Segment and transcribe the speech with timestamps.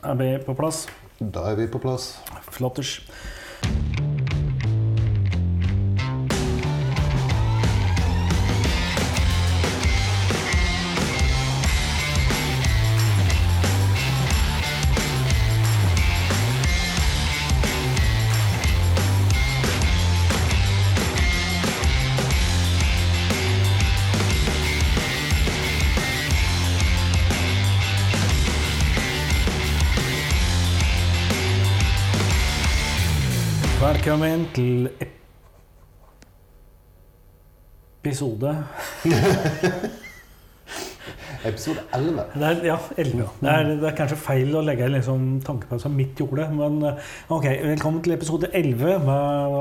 [0.00, 0.86] Er vi på plass?
[1.20, 2.14] Da er vi på plass.
[2.48, 3.02] Flotters.
[34.00, 34.86] Velkommen til
[38.00, 38.52] episode
[41.50, 42.22] Episode 11.
[42.32, 43.26] det er, Ja, 11.
[43.42, 46.96] Det er, det er kanskje feil å legge liksom tankepause midt i ordet, men eh,
[47.28, 47.44] ok.
[47.74, 49.58] Velkommen til episode 11 med,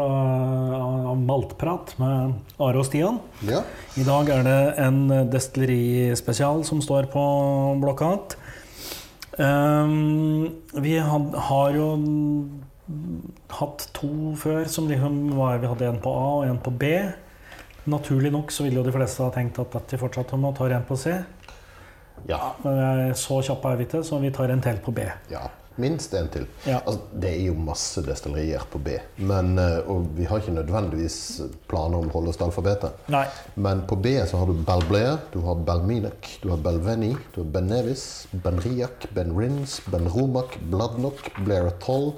[0.80, 3.19] av Maltprat med Are og Stian.
[3.44, 3.59] Ja.
[3.99, 5.03] I dag er det en
[5.35, 7.27] destillerispesial som står på
[7.83, 8.16] blokka.
[9.35, 10.47] Um,
[10.80, 11.91] vi had, har jo
[13.59, 16.89] hatt to før som liksom var Vi hadde en på A og en på B.
[17.89, 20.66] Naturlig nok så ville jo de fleste ha tenkt at dette fortsatte med å ta
[20.75, 21.13] en på C.
[22.28, 22.53] ja.
[22.63, 25.02] Men jeg- så kjappe er vi ikke, så vi tar en til på B.
[25.31, 25.47] Ja.
[25.80, 26.45] Minst en til.
[26.67, 26.81] Ja.
[26.86, 31.39] Altså, det er jo masse destillerier på B, men, eh, og vi har ikke nødvendigvis
[31.69, 32.91] planer om å holde oss til alfabetet.
[33.08, 33.25] Nei.
[33.56, 37.50] Men på B så har du Belblair, du har Belminac, du har Belveni, du har
[37.50, 42.16] Bennevis, Benriak, Benrins, Benromak, Bladnok, Rins,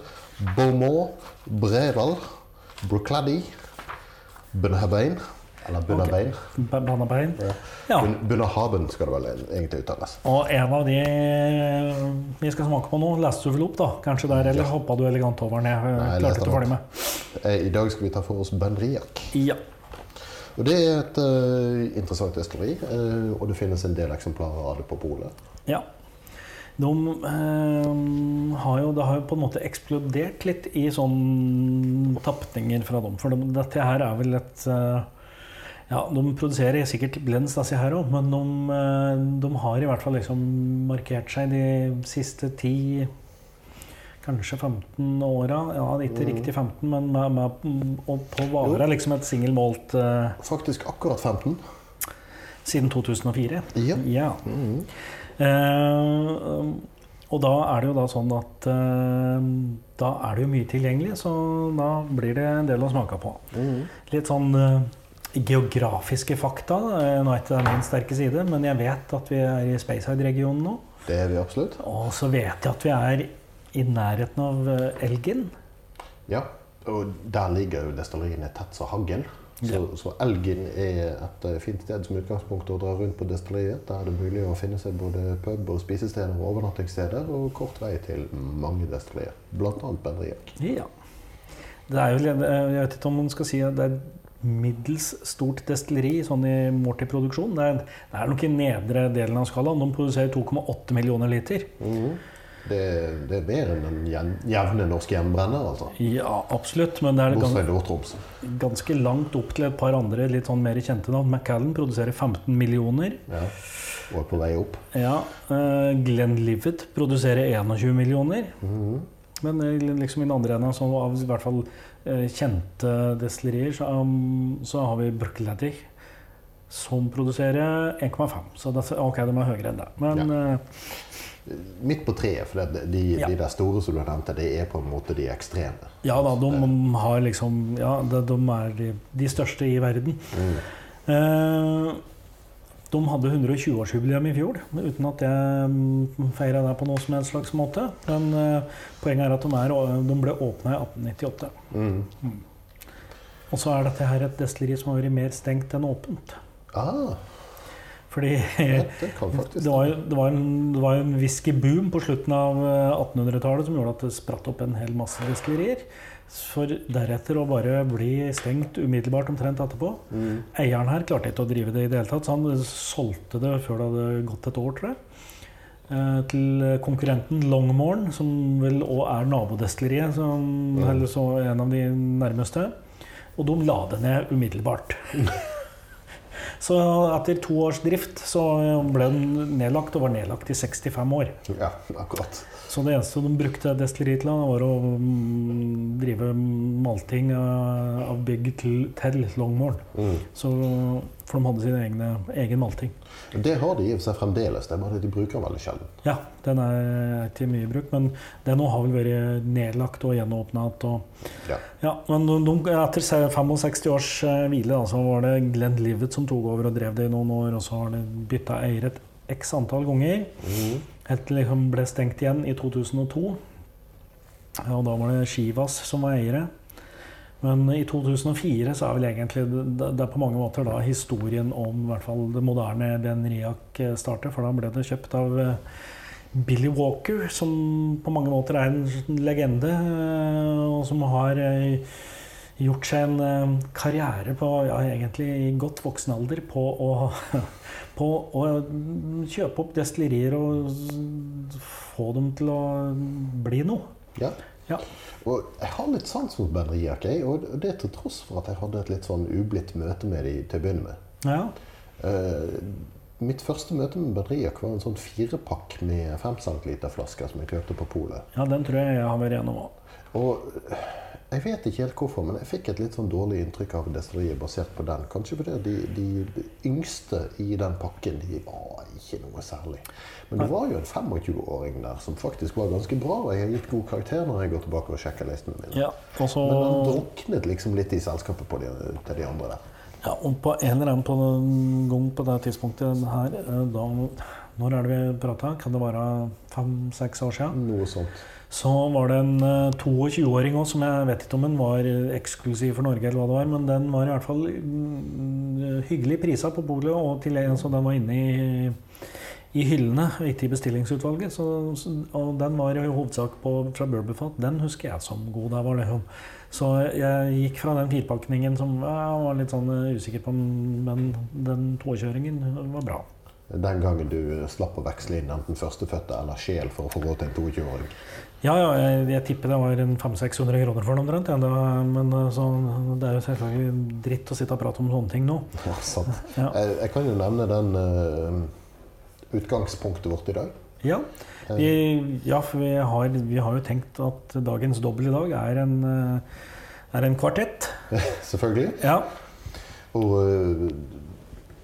[0.56, 1.12] Beaumont,
[1.46, 2.16] Breval,
[2.90, 3.42] Bruclady,
[4.52, 5.20] Bunhabain,
[5.68, 6.32] eller Bunhabain.
[7.38, 7.52] Okay.
[7.90, 8.02] Ja.
[8.02, 10.16] Bun- skal det vel egentlig uttales.
[10.24, 10.98] Og en av de
[12.40, 13.90] vi skal smake på nå, leste du vel opp, da?
[14.04, 15.86] Kanskje der, eller hoppa du elegant over ned?
[15.86, 17.06] Nei, jeg klarte den ferdig med.
[17.44, 19.22] Eh, I dag skal vi ta for oss Ben Riak.
[19.38, 19.56] Ja.
[20.58, 24.82] Og det er et uh, interessant destilleri, uh, og det finnes en del eksemplarer av
[24.82, 25.50] det på polet.
[25.70, 25.84] ja.
[26.82, 26.92] De
[27.30, 33.02] eh, har jo, det har jo på en måte eksplodert litt i sånn tapninger fra
[33.04, 33.18] dem.
[33.22, 35.02] For de, dette her er vel et eh,
[35.92, 38.44] Ja, de produserer sikkert blends, disse her òg, men de,
[38.78, 40.46] eh, de har i hvert fall liksom
[40.92, 41.66] markert seg de
[42.10, 42.76] siste ti
[44.22, 45.60] Kanskje 15 åra.
[45.74, 50.86] Ja, ikke riktig 15, men med, med, på være liksom et singelmålt malt eh, Faktisk
[50.86, 51.58] akkurat 15.
[52.64, 53.64] siden 2004.
[53.82, 53.98] Ja.
[54.06, 54.30] Ja.
[54.46, 54.86] Mhm.
[55.42, 56.72] Eh,
[57.32, 59.50] og da er det jo da sånn at eh,
[60.02, 61.34] da er det jo mye tilgjengelig, så
[61.78, 63.36] da blir det en del å smake på.
[63.56, 63.82] Mhm.
[64.14, 64.80] Litt sånn eh,
[65.32, 66.80] geografiske fakta.
[67.24, 70.78] nå er min sterke side, men jeg vet at vi er i Speyside-regionen nå.
[71.08, 71.80] Det er vi absolutt.
[71.88, 73.24] Og så vet jeg at vi er
[73.80, 74.68] i nærheten av
[75.02, 75.46] Elgin.
[76.30, 76.44] Ja,
[76.92, 79.24] og der ligger jo destilleriene tett som hagl.
[79.62, 83.84] Så, så Elgin er et eh, fint sted som utgangspunkt å dra rundt på destilleriet.
[83.90, 87.78] Der er det mulig å finne seg både pub og spisesteder og overnattingssteder, og kort
[87.84, 89.38] vei til mange destillerier.
[89.54, 90.56] Blant annet Ben Riak.
[90.66, 90.88] Ja.
[91.92, 94.00] Det er jo, jeg vet ikke om man skal si at det er
[94.42, 97.54] middels stort destilleri sånn i målt i produksjon.
[97.58, 99.82] Det det er nok i nedre delen av skalaen.
[99.84, 101.68] De produserer 2,8 millioner liter.
[102.70, 102.82] Det,
[103.30, 105.90] det er mer enn den jevne norske hjemmebrenner, altså.
[106.04, 107.02] Ja, absolutt.
[107.06, 108.14] Men det er gans,
[108.62, 111.32] ganske langt opp til et par andre litt sånn mer kjente navn.
[111.34, 113.18] Macallan produserer 15 millioner.
[113.32, 113.48] Ja.
[114.12, 114.78] Og er på vei opp.
[114.98, 115.16] Ja,
[115.50, 118.52] uh, Glenlivet produserer 21 millioner.
[119.42, 122.92] Men eh, liksom i den andre enden så av i hvert fall uh, kjente
[123.22, 125.72] destillerier, så, um, så har vi Brucklady,
[126.72, 128.36] som produserer 1,5.
[128.56, 129.88] Så det, ok, de er høyere enn det.
[130.00, 130.78] Men eh,
[131.82, 133.28] Midt på treet, for det, de, Ja.
[133.28, 135.90] de der store som du nevnte, det er på en måte de ekstreme.
[136.06, 136.52] ja da, de
[137.02, 140.18] har liksom Ja, de, de er de, de største i verden.
[141.08, 141.94] Eh,
[142.92, 147.54] de hadde 120-årsjubileum i fjor, uten at jeg feira det på noen som helst slags
[147.56, 147.86] måte.
[148.10, 148.64] Men eh,
[149.02, 149.76] poenget er at de, er,
[150.10, 151.50] de ble åpna i 1898.
[151.72, 152.42] Mm.
[153.52, 156.36] Og så er dette her et destilleri som har vært mer stengt enn åpent.
[156.76, 157.16] Ah,
[158.12, 159.10] Fordi ja, det
[159.64, 160.46] det var, jo- det var en,
[160.76, 164.62] det var en whiskyboom på slutten av eh, 1800-tallet som gjorde at det spratt opp
[164.66, 165.86] en hel masse destillerier.
[166.32, 169.94] For deretter å bare bli stengt umiddelbart omtrent etterpå.
[170.16, 170.38] Mm.
[170.64, 173.54] Eieren her klarte ikke å drive det i det hele tatt, så han solgte det
[173.66, 175.00] før det hadde gått et år, tror jeg.
[175.92, 178.30] eh, Til konkurrenten Longmorn, som
[178.64, 182.68] vel òg er nabodestilleriet, som- eller så en av de nærmeste.
[183.40, 184.96] Og de la det ned umiddelbart.
[186.64, 186.78] Så
[187.18, 188.46] etter to års drift så
[188.92, 191.32] ble den nedlagt, og var nedlagt i 65 år.
[191.60, 192.44] Ja, akkurat.
[192.72, 196.32] Så det eneste de brukte destilleriet til, var å mm, drive
[196.86, 199.80] malting av av bygg til, til Longmorn.
[199.98, 200.16] Mm.
[200.38, 200.52] Så
[201.32, 202.90] For de hadde sin egne, egen malting.
[203.32, 205.92] Det har de i seg fremdeles, det er bare det de bruker veldig sjelden.
[206.04, 208.10] Ja, den er til mye bruk, men
[208.44, 211.06] den nå har vel vært nedlagt og gjenåpna igjen.
[211.48, 211.60] Ja.
[211.86, 216.28] Ja, men de, etter 65 års eh, hvile da, så var det Glenn Livet som
[216.28, 218.04] tok over og drev det i noen år, og så har de
[218.34, 219.00] bytta eier et
[219.32, 220.26] x antall ganger.
[220.44, 220.82] Mm.
[221.08, 223.24] Helt til det liksom ble stengt igjen i 2002.
[224.60, 226.50] Ja, og da var det Shivas som var eiere.
[227.42, 231.88] Men i 2004 så er vel egentlig det, er på mange måter da historien om
[231.90, 234.34] hvert fall det moderne Ben Riak eh, starter.
[234.34, 235.80] For da ble det kjøpt av eh,
[236.32, 237.52] Billy Walker, som
[238.06, 239.74] på mange måter er en legende.
[239.74, 241.42] eh, Og som har
[242.62, 247.10] gjort seg en karriere på ja, egentlig i godt voksen alder på å,
[247.98, 248.46] på å
[249.26, 250.70] kjøpe opp destillerier og
[251.98, 252.62] få dem til å
[253.50, 253.90] bli noe.
[254.22, 254.30] Ja.
[254.72, 254.80] Ja.
[255.30, 258.50] Og jeg har litt sans for Ben Riak, jeg, og det til tross for at
[258.50, 261.12] jeg hadde et litt sånn ublidt møte med dem til å begynne med.
[261.28, 261.42] Ja.
[262.02, 262.58] Uh,
[263.22, 267.54] mitt første møte med Ben Riak var en sånn firepakk med 5 cm-flasker som jeg
[267.54, 268.34] kjøpte på polet.
[268.38, 269.78] ja, den tror jeg jeg har vært gjennom òg.
[270.18, 270.50] Og
[271.32, 274.40] jeg vet ikke helt hvorfor, men jeg fikk et litt sånn dårlig inntrykk av destilleriet
[274.40, 275.06] basert på den.
[275.14, 279.80] Kanskje fordi de, de yngste i den pakken de var ikke noe særlig.
[280.32, 283.50] Men det var jo en 25-åring der som faktisk var ganske bra, og jeg har
[283.52, 285.74] gitt god karakter når jeg går tilbake og sjekker listene mine.
[285.76, 288.70] Ja, og så Men han druknet liksom litt i selskapet på de,
[289.10, 289.66] til de andre der.
[290.06, 293.90] ja, og på en eller annen på den gang på det tidspunktet her, eh, da
[294.62, 295.56] Når er det vi prata?
[295.60, 297.68] Kan det være fem-seks år siden?
[297.68, 298.24] Noe sånt.
[298.52, 302.16] Så var det en eh, 22-åring òg, som jeg vet ikke om den var eh,
[302.18, 306.20] eksklusiv for Norge, eller hva det var, men den var i hvert fall mm, hyggelig
[306.24, 308.72] prisa på polet, og til, så den var inne i,
[309.52, 311.34] i hyllene, ikke i bestillingsutvalget.
[311.36, 311.46] Så,
[312.18, 314.40] og den var i hovedsak på, fra Burberfat.
[314.42, 315.50] Den husker jeg som god.
[315.56, 316.06] Der var det hun.
[316.52, 321.14] Så jeg gikk fra den firpakningen som jeg var litt sånn eh, usikker på, men
[321.48, 322.42] den tåkjøringen
[322.74, 323.00] var bra.
[323.52, 324.20] Den gangen du
[324.52, 327.90] slapp å veksle inn enten førstefødte eller sjel for å få råd til en 22-åring.
[328.42, 331.28] Ja, ja, jeg, jeg tipper det var 500-600 kroner for den omtrent.
[331.30, 331.58] Ja,
[331.88, 332.48] men eh, så,
[333.00, 335.38] det er jo selvfølgelig dritt å sitte og prate om sånne ting nå.
[335.68, 336.24] Ja, sant.
[336.40, 336.50] Ja.
[336.56, 338.42] Jeg, jeg kan jo nevne den eh,
[339.38, 340.54] utgangspunktet vårt i dag.
[340.82, 341.00] Ja,
[341.58, 345.62] vi, ja for vi har, vi har jo tenkt at dagens dobbel i dag er
[345.64, 346.40] en, eh,
[346.98, 347.70] er en kvartett.
[348.32, 348.72] Selvfølgelig.
[348.84, 349.02] Ja.
[350.00, 350.70] Og eh,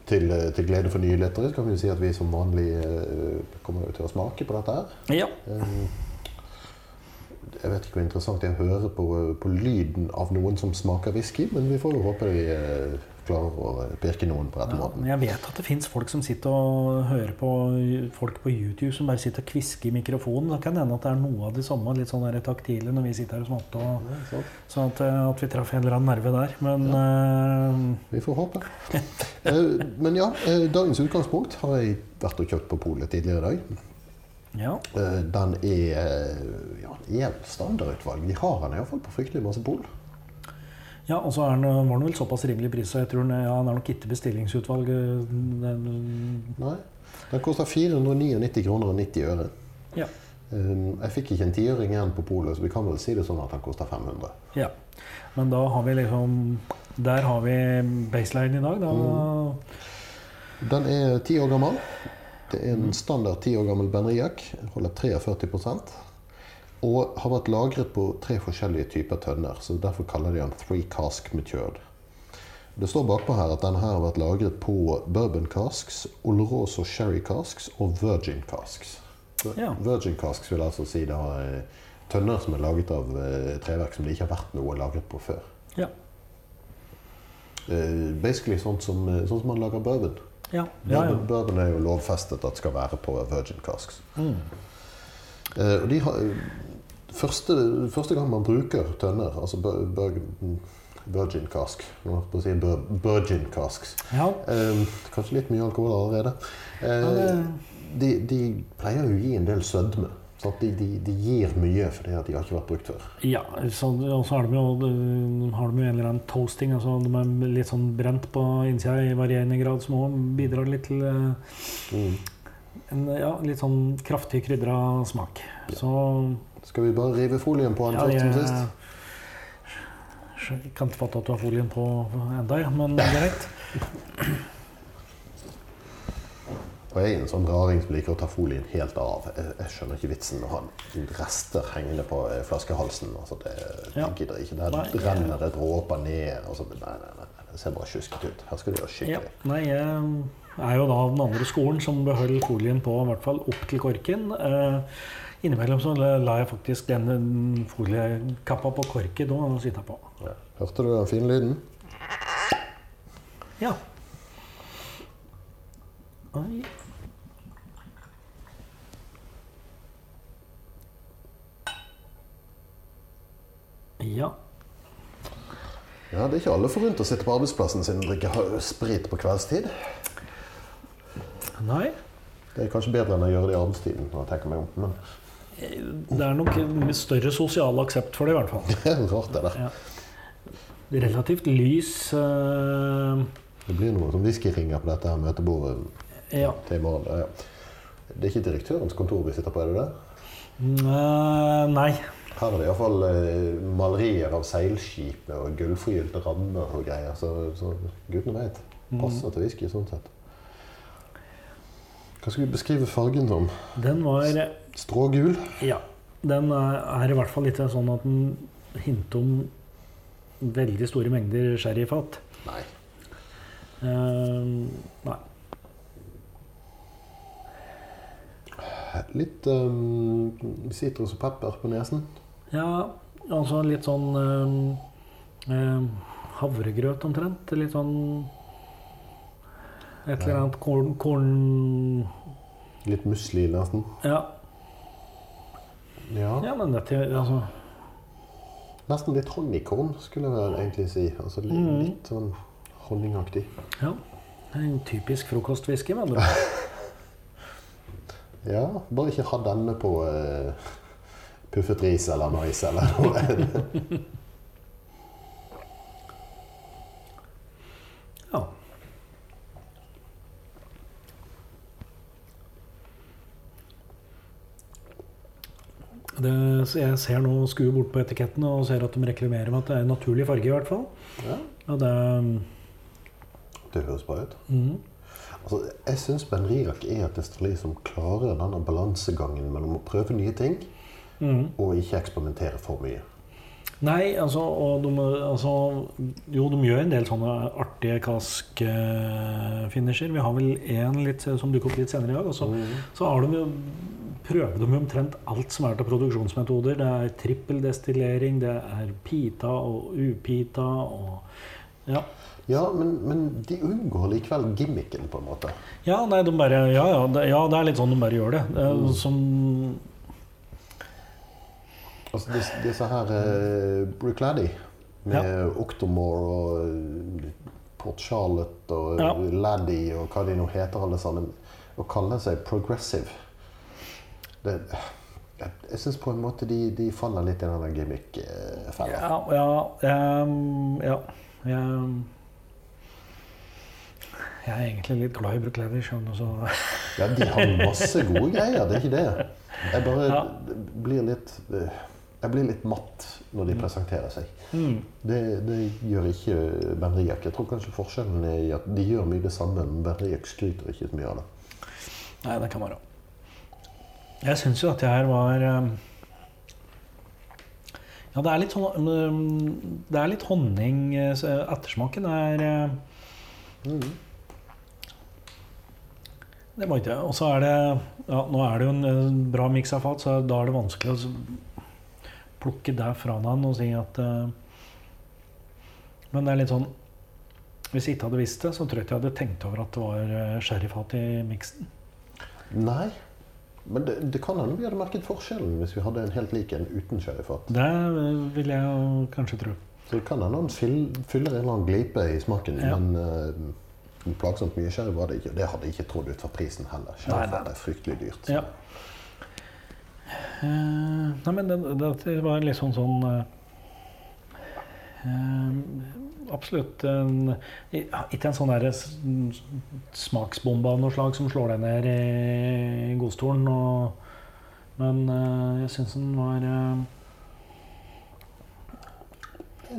[0.08, 3.40] til, til glede for nye lettere kan vi jo si at vi som vanlig eh,
[3.66, 5.00] kommer til å smake på dette her.
[5.24, 5.32] ja.
[7.64, 9.04] Jeg vet ikke hvor interessant det er å høre på,
[9.42, 12.98] på lyden av noen som smaker whisky, men vi får jo håpe eh,
[13.28, 15.06] klarer å pirke noen på rett Ja, måten.
[15.08, 17.50] jeg vet at det fins folk som sitter og hører på
[18.16, 20.54] folk på YouTube som bare sitter og kvisker i mikrofonen.
[20.56, 23.14] Det kan hende at det er noe av de samme, litt sånn taktile når vi
[23.20, 23.84] sitter her og smatter.
[23.84, 24.42] Og, Ja,
[24.72, 26.56] sånn at, eh, at vi traff en eller annen nerve der.
[26.64, 28.64] Men eh, Vi får håpe.
[29.48, 33.48] uh, Men ja, uh, dagens utgangspunkt har jeg vært og kjøpt på polet tidligere i
[33.48, 33.84] dag.
[34.58, 34.74] ja.
[35.38, 36.38] Den er
[37.12, 38.26] ja, standardutvalg.
[38.28, 39.84] Vi har den iallfall på fryktelig masse pol.
[41.08, 43.32] Ja, og så er den, var den vel såpass rimelig pris, så jeg tror den,
[43.46, 44.90] ja, den er nok ikke bestillingsutvalg.
[44.90, 45.26] eh,
[45.64, 46.76] Den, Nei.
[47.32, 49.50] Den koster 499 kroner og 90 øre.
[49.96, 50.06] ja.
[50.52, 53.26] Eh, Jeg fikk ikke en tiøring igjen på polet, så vi kan vel si det
[53.28, 54.32] sånn at den koster 500.
[54.56, 54.70] ja.
[55.36, 56.58] Men da har vi liksom
[56.98, 57.56] Der har vi
[58.12, 58.80] baseline i dag.
[58.82, 59.54] Da,
[60.70, 61.78] Den er ti år gammel.
[62.52, 64.42] Det er en standard ti år gammel Benriac.
[64.74, 65.36] Holder 43
[66.86, 69.58] og har vært lagret på tre forskjellige typer tønner.
[69.62, 71.80] så Derfor kaller de den three cask matured.
[72.80, 74.74] Det står bakpå her at denne har vært lagret på
[75.10, 79.00] bourbon casks, Oloroso sherry casks og virgin casks.
[79.58, 79.72] Ja.
[79.82, 81.80] Virgin casks vil altså si da eh,
[82.14, 85.22] tønner som er laget av eh, treverk som det ikke har vært noe lagret på
[85.30, 85.42] før.
[85.78, 85.90] ja.
[87.68, 90.22] Eh, Basically sånn som, sånn som man lager bourbon.
[90.52, 91.18] Ja, ja, ja.
[91.18, 94.04] Bourbon, er jo lovfestet at skal være på virgin casks.
[94.16, 94.38] Mm.
[95.58, 96.22] Og de har,
[97.14, 97.56] første,
[97.94, 99.60] første gang man bruker tønner, altså
[101.08, 102.54] virgin cask Nå holdt på å si
[103.06, 104.28] virgin casks ja.
[104.52, 104.82] eh,
[105.16, 106.34] Kanskje litt mye alkohol allerede.
[106.84, 107.44] Eh,
[107.98, 108.40] de, de
[108.80, 110.10] pleier jo å gi en del sødme.
[110.38, 113.06] Så at de, de, de gir mye fordi at de har ikke vært brukt før.
[113.26, 116.76] Ja, og så har de, jo, de har de jo en eller annen toasting.
[116.76, 120.86] altså De er litt sånn brent på innsida i varierende grad, som òg bidrar litt
[120.92, 121.56] til eh,
[121.96, 122.14] Mm.
[122.94, 124.76] en ja, litt sånn kraftig krydra
[125.10, 125.40] smak.
[125.74, 125.90] Så
[126.64, 128.54] Skal vi bare rive folien på den ja, først som sist?
[130.48, 131.84] jeg kan ikke fatte at du har folien på
[132.40, 133.48] enda, ja, men greit.
[136.96, 139.28] Og jeg er en sånn raring som liker å ta folien helt av.
[139.36, 140.62] Jeg, jeg skjønner ikke vitsen med å ha
[141.20, 143.12] rester hengende på eh, flaskehalsen.
[143.20, 143.54] Altså, det,
[144.00, 144.08] Ja.
[144.18, 144.56] gidder ikke.
[144.58, 146.48] Der Nei, renner det dråper ned.
[146.48, 148.42] Altså, nei, nei, nei, det ser bare sjuskete ut.
[148.50, 148.96] Her skal du gjøre Ja.
[148.96, 149.32] skikkelig.
[149.52, 153.24] Nei, jeg er jo da av den andre skolen som beholder folien på, i hvert
[153.28, 154.32] fall opp til korken.
[154.40, 154.80] Eh,
[155.44, 160.00] innimellom så la jeg faktisk den foliekappa på korken da og sitte på.
[160.24, 160.34] Ja.
[160.60, 161.56] Hørte du den fine lyden?
[163.62, 163.74] Ja.
[166.38, 166.64] Oi.
[174.00, 174.30] Ja.
[176.12, 179.20] Ja, Det er ikke alle forunt å sitte på arbeidsplassen sin og drikke sprit på
[179.20, 179.68] kveldstid.
[181.68, 181.90] Nei.
[182.56, 184.10] Det er kanskje bedre enn å gjøre det i arbeidstiden.
[184.14, 184.70] når jeg tenker meg om.
[184.76, 184.94] Men
[185.58, 188.66] Det er nok en større sosial aksept for det, i hvert fall.
[188.84, 189.62] det er rart, det der.
[189.66, 189.70] Ja.
[191.08, 193.20] Relativt lys uh...
[193.68, 195.74] Det blir noe som whiskyringer på dette her møtebordet
[196.32, 196.54] Ja.
[196.68, 197.08] til i morgen.
[197.10, 197.26] Ja.
[198.14, 199.90] Det er ikke direktørens kontor vi sitter på, er det det?
[200.62, 201.90] Uh, nei.
[202.38, 207.18] Her er det iallfall uh, malerier av seilskip og gullforgylte rammer og greier.
[207.20, 207.74] Så, så
[208.14, 208.62] gudene veit.
[209.02, 210.08] Passer til whisky sånn sett.
[212.22, 213.50] Hva skal vi beskrive fargen som?
[213.84, 214.26] Den var
[214.78, 215.36] Strågul?
[215.66, 215.80] Ja.
[216.28, 218.38] Den er, er i hvert fall litt sånn at den
[218.84, 219.32] hinter om
[220.58, 222.20] veldig store mengder sherryfat.
[222.48, 222.62] Nei.
[223.82, 224.68] Uh,
[225.08, 225.18] nei.
[229.18, 230.34] Litt um,
[230.74, 232.02] sitrus og pepper på nesen.
[232.50, 232.90] Ja,
[233.30, 235.84] altså litt sånn eh, eh,
[236.40, 237.52] havregrøt omtrent.
[237.54, 237.94] Litt sånn
[240.08, 242.08] Et eller annet korn, korn
[242.88, 243.84] Litt musli nesten.
[244.08, 244.24] ja.
[246.16, 246.42] Ja.
[246.46, 247.42] ja, men dette altså,
[248.88, 251.02] Nesten litt honningkorn, skulle jeg egentlig si.
[251.20, 251.80] Altså litt, Mm.
[251.82, 252.30] litt sånn
[252.88, 253.44] honningaktig.
[253.82, 253.90] Ja.
[254.56, 256.24] En typisk frokostwhisky, med andre.
[258.48, 258.62] Ja,
[258.96, 260.54] bare ikke ha denne på uh,
[261.52, 263.98] puffet ris eller mais eller noe.
[268.32, 268.46] Ja.
[276.18, 276.34] Det,
[276.70, 279.72] så jeg ser nå skuer bort på etikettene og ser at de reklamerer med at
[279.72, 280.46] det er en naturlig farge.
[280.46, 280.86] i hvert fall.
[281.26, 281.92] Ja, Og det,
[283.74, 284.38] det høres bra ut.
[284.48, 284.78] Mm.
[285.44, 290.16] Altså, jeg syns Ben Riak er et destilleri som klarer denne balansegangen mellom å prøve
[290.18, 290.58] nye ting
[291.20, 291.56] mm.
[291.58, 293.00] og ikke eksperimentere for mye.
[293.86, 294.90] Nei, altså, og de,
[295.22, 295.86] altså
[296.34, 297.30] Jo, de gjør en del sånne
[297.62, 300.10] artige kask-finisher.
[300.16, 302.26] Vi har vel én som dukker opp litt senere i dag.
[302.32, 302.46] Og så,
[302.98, 303.44] så har de jo,
[304.28, 306.74] prøver de jo omtrent alt som er til produksjonsmetoder.
[306.80, 311.22] Det er trippeldestillering, det er pita og upita og
[311.88, 312.02] Ja.
[312.48, 315.50] Ja, men, men de unngår likevel gimmicken, på en måte.
[315.84, 318.32] Ja, nei, de bare, ja, ja, det, ja, det er litt sånn de bare gjør
[318.38, 318.44] det.
[318.56, 318.86] det mm.
[318.96, 319.18] som
[322.18, 324.50] Altså disse, disse her uh, Bruichladdie
[325.08, 327.30] med Octomore og eh,
[327.80, 329.14] Port Charlotte og Ja.
[329.32, 331.30] Laddie og hva de nå heter alle sammen,
[331.78, 333.08] og kaller seg progressive
[334.44, 334.58] det,
[335.40, 339.00] Jeg, jeg syns på en måte de, de faller litt i den gimmick-fella.
[339.00, 340.96] Ja, ja, um, ja
[341.46, 341.60] jeg,
[344.48, 345.38] jeg er egentlig litt glad
[345.78, 346.48] i skjønner du,
[346.98, 349.28] Ja, de har masse gode greier, det er ikke det.
[349.74, 350.24] Jeg bare Ja.
[350.84, 351.70] blir litt eh,
[352.18, 353.06] Jeg blir litt matt
[353.38, 354.30] når de presenterer seg.
[354.52, 354.78] mm.
[355.06, 356.38] Det, det gjør ikke
[356.82, 357.28] Ben Riak.
[357.28, 360.26] Jeg tror kanskje forskjellen er i at de gjør mye det samme, men Ben Riak
[360.30, 361.28] skryter ikke så mye av det.
[362.26, 362.80] Nei, det kan være.
[364.26, 365.70] Jeg syns jo at det her var ehm,
[368.16, 369.20] Ja, det er litt ehm,
[369.94, 371.14] Det er litt honning eh,
[371.54, 372.78] Ettersmaken er eh,
[373.68, 373.84] Mm.
[376.58, 377.54] Det må ikke Og så er det
[378.08, 380.56] ja, Nå er det jo en eh, bra miks av fat, så da er det
[380.56, 381.14] vanskelig å
[382.48, 384.28] plukke det fra han og si at eh,
[386.16, 386.68] Men det er litt sånn
[387.74, 389.76] Hvis jeg ikke hadde visst det, så tror jeg ikke jeg hadde tenkt over at
[389.76, 391.68] det var eh, sherryfat i miksen.
[392.56, 392.88] Nei,
[393.68, 396.54] men det, det kan hende vi hadde merket forskjellen hvis vi hadde en helt lik
[396.56, 397.52] en uten sherryfat.
[397.52, 399.56] Det eh, vil jeg jo kanskje tro.
[399.90, 402.76] Så det kan hende han fyller en eller annen glipe i smaken, Ja.
[402.76, 405.34] men uh, plagsomt mye sherry var det ikke.
[405.36, 406.96] Det hadde jeg ikke trodd ut fra prisen heller.
[407.04, 408.32] Sherryfat er fryktelig dyrt.
[408.32, 408.42] Ja.
[410.08, 411.58] Eh, nei, men det,
[412.04, 413.24] det, var litt sånn sånn eh,
[416.34, 417.34] Absolutt en,
[417.72, 418.68] Ikke en sånn der
[419.96, 423.46] smaksbombe av noe slag som slår deg ned i godstolen.
[423.48, 423.94] Og,
[424.82, 426.44] men uh, jeg syns den var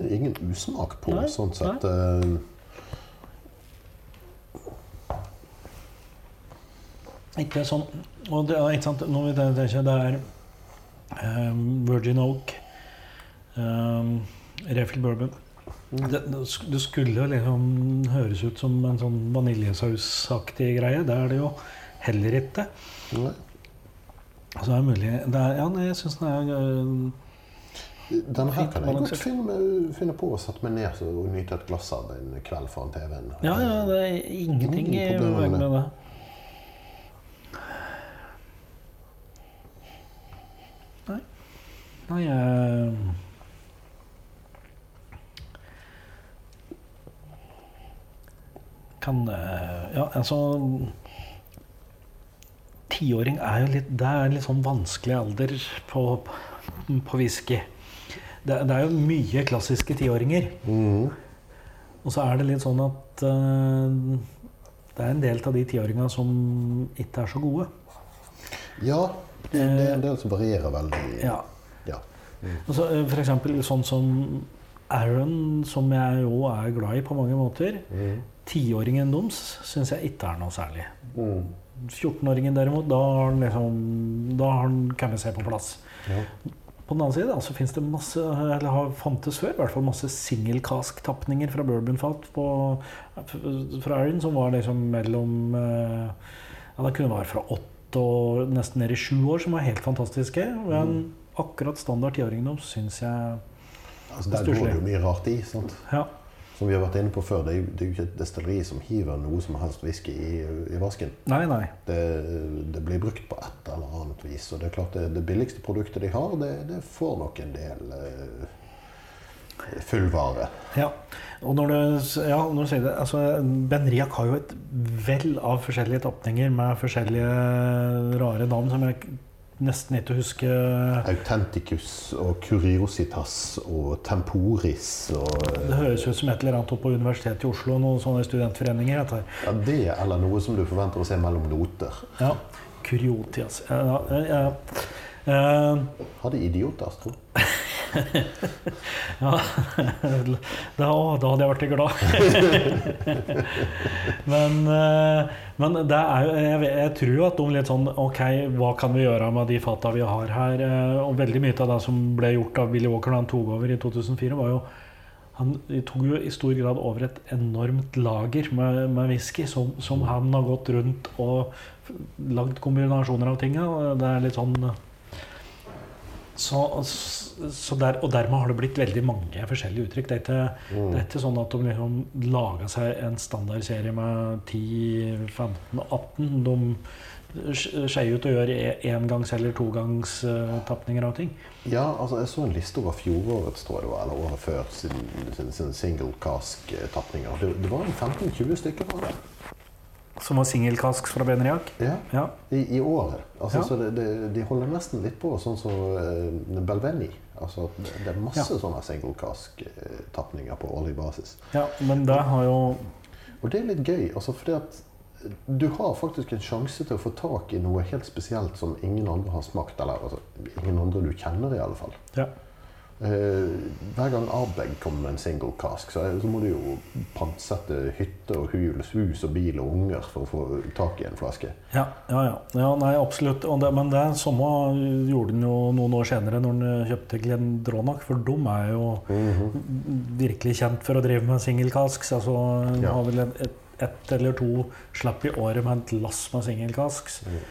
[0.08, 1.84] ingen usmak på, Nei, sånn sett.
[1.84, 2.38] eh.
[7.38, 7.84] Ikke sånn
[8.28, 10.16] Og det er ikke sant Når vi tenker det er
[11.22, 12.54] ehm, Virgin Oak,
[13.56, 14.16] um,
[14.68, 15.36] Refill Bourbon
[15.90, 16.20] det,
[16.72, 17.62] det skulle liksom
[18.12, 21.04] høres ut som en sånn vaniljesausaktig greie.
[21.08, 21.52] Det er det jo
[22.04, 22.66] heller ikke.
[23.16, 23.32] Nei.
[24.58, 27.10] Så det er mulig det er, Ja, jeg syns den er uh,
[28.08, 29.56] Den her kan jeg godt finne,
[29.96, 33.32] finne på å sette meg ned og nyte et glass av en kveld foran TV-en.
[33.44, 35.82] Ja, ja, det er ingenting i veien med det.
[42.08, 42.92] Nei, jeg
[49.04, 50.38] Kan eh, Ja, altså
[52.88, 55.52] Tiåring er jo litt Det er en litt sånn vanskelig alder
[55.90, 56.04] på,
[56.88, 57.60] på whisky.
[58.42, 60.48] Det, det er jo mye klassiske tiåringer.
[60.64, 61.10] Mm.
[62.02, 64.16] Og så er det litt sånn at uh,
[64.96, 66.32] det er en del av de tiåringa som
[66.96, 67.68] ikke er så gode.
[68.82, 69.02] Ja,
[69.52, 71.04] det, det er en del som varierer veldig.
[71.20, 71.36] Ja.
[72.68, 74.10] For eksempel sånn som
[74.88, 77.80] Aaron, som jeg jo er glad i på mange måter.
[78.48, 79.16] Tiåringen mm.
[79.16, 80.86] deres syns jeg ikke er noe særlig.
[81.16, 81.48] Mm.
[81.86, 83.76] 14-åringen derimot, da har han liksom
[84.38, 85.76] Da har han kommet seg på plass.
[86.08, 86.24] Ja.
[86.88, 89.84] På den annen side så fins det masse, eller har fantes før, i hvert fall
[89.84, 92.78] masse singelkask-tapninger fra bourbonfat på-
[93.84, 96.08] fra Aaron, som var liksom mellom eh,
[96.78, 99.80] Ja, det kunne være fra åtte og nesten ned i sju år, som var helt
[99.82, 100.44] fantastiske.
[100.68, 103.38] Men akkurat standard tiåringdom syns jeg
[104.08, 105.36] Altså, der går det jo mye rart i.
[105.44, 105.74] sant?
[105.92, 106.06] Ja.
[106.58, 108.14] Som vi har vært inne på før, det er jo, det er jo ikke et
[108.18, 110.30] destilleri som hiver noe som helst whisky i,
[110.74, 111.12] i vasken.
[111.30, 111.60] Nei, nei.
[111.86, 111.98] Det,
[112.74, 114.48] det blir brukt på et eller annet vis.
[114.56, 117.54] Og det er klart det, det billigste produktet de har, det, det får nok en
[117.54, 118.56] del eh,
[119.86, 120.48] fullvare.
[120.80, 120.88] Ja.
[121.46, 121.78] Og når du,
[122.26, 123.22] ja, når du sier det altså,
[123.70, 124.56] Ben Riak har jo et
[125.06, 128.98] vell av forskjellige tapninger med forskjellige rare navn som jeg
[129.64, 130.48] nesten ikke huske
[131.10, 137.46] Autenticus og Curiositas og Temporis og Det høres ut som et eller annet på Universitetet
[137.46, 139.02] i Oslo, noen sånne studentforeninger.
[139.02, 139.24] Heter.
[139.44, 142.02] ja, Det eller noe som du forventer å se mellom noter.
[142.20, 142.34] Ja.
[142.88, 144.42] Curiotias Ja, ja, ja.
[145.28, 147.12] Eh, Hadde idioter, tro.
[149.22, 149.32] ja.
[150.78, 151.92] da, hadde jeg vært glad.
[154.32, 158.20] men, eh, men det er jo jeg, jeg tror jo at de litt sånn Ok,
[158.58, 160.66] hva kan vi gjøre med de fata vi har her?
[160.66, 163.54] Eh, Og veldig mye av det som ble gjort av Willy Walker da han tok
[163.56, 164.60] over i 2004, var jo
[165.38, 165.52] han
[165.86, 170.32] tok jo i stor grad over et enormt lager med, med whisky som, som han
[170.34, 171.54] har gått rundt og
[172.34, 173.68] lagd kombinasjoner av tinga.
[174.00, 174.56] Det er litt sånn
[176.38, 180.08] så, så der, Og dermed har det blitt veldig mange forskjellige uttrykk.
[180.08, 180.90] Det er ikke, Mm.
[180.92, 181.98] det er ikke sånn at de liksom
[182.32, 186.76] laga seg en standardserie med 10, 15 og 18.
[187.34, 191.30] De sk- skeier ut og gjør e- engangs- eller togangstapninger av ting.
[191.68, 194.62] Ja, altså jeg så en liste over fjorårets, tror jeg det var, eller året før,
[194.70, 194.90] sin,
[195.36, 197.36] sin, sin single cask-tapninger.
[197.40, 199.14] Det, det var 15-20 stykker fra det.
[200.20, 201.72] Som var singelkask fra Benriak.
[201.78, 202.24] Ja, Ja.
[202.50, 203.20] i, i året.
[203.40, 203.64] Altså, Ja.
[203.64, 207.10] så det, det, de holder nesten litt på sånn som uh, Belveni.
[207.40, 208.58] Altså, det, det er masse Ja.
[208.58, 211.36] sånne single cask-tapninger på årlig basis.
[211.54, 212.76] ja, men det har jo
[213.42, 214.82] Og det er litt gøy, altså fordi at
[215.46, 219.06] du har faktisk en sjanse til å få tak i noe helt spesielt som ingen
[219.08, 219.80] andre har smakt.
[219.80, 220.18] Eller altså,
[220.62, 221.92] ingen andre du kjenner, i alle fall.
[222.16, 222.26] Ja.
[223.00, 223.50] Eh,
[223.94, 226.72] hver gang Abeg kommer med en single cask, så, så må du jo
[227.14, 230.40] pantsette hytte og hus, hus og bil og unger for å få
[230.74, 231.52] tak i en flaske.
[231.76, 232.34] Ja, ja, ja.
[232.58, 233.46] ja nei, absolutt.
[233.46, 234.48] Det, men det samme
[235.10, 238.88] gjorde han jo noen år senere når han kjøpte Glendronach, for de er jo
[240.18, 242.12] virkelig kjent for å drive med singelkasks.
[242.18, 242.34] Altså,
[242.66, 242.92] han Ja.
[242.98, 247.44] har vel ett et, eller to slapp i året med et lass med Eh, gle-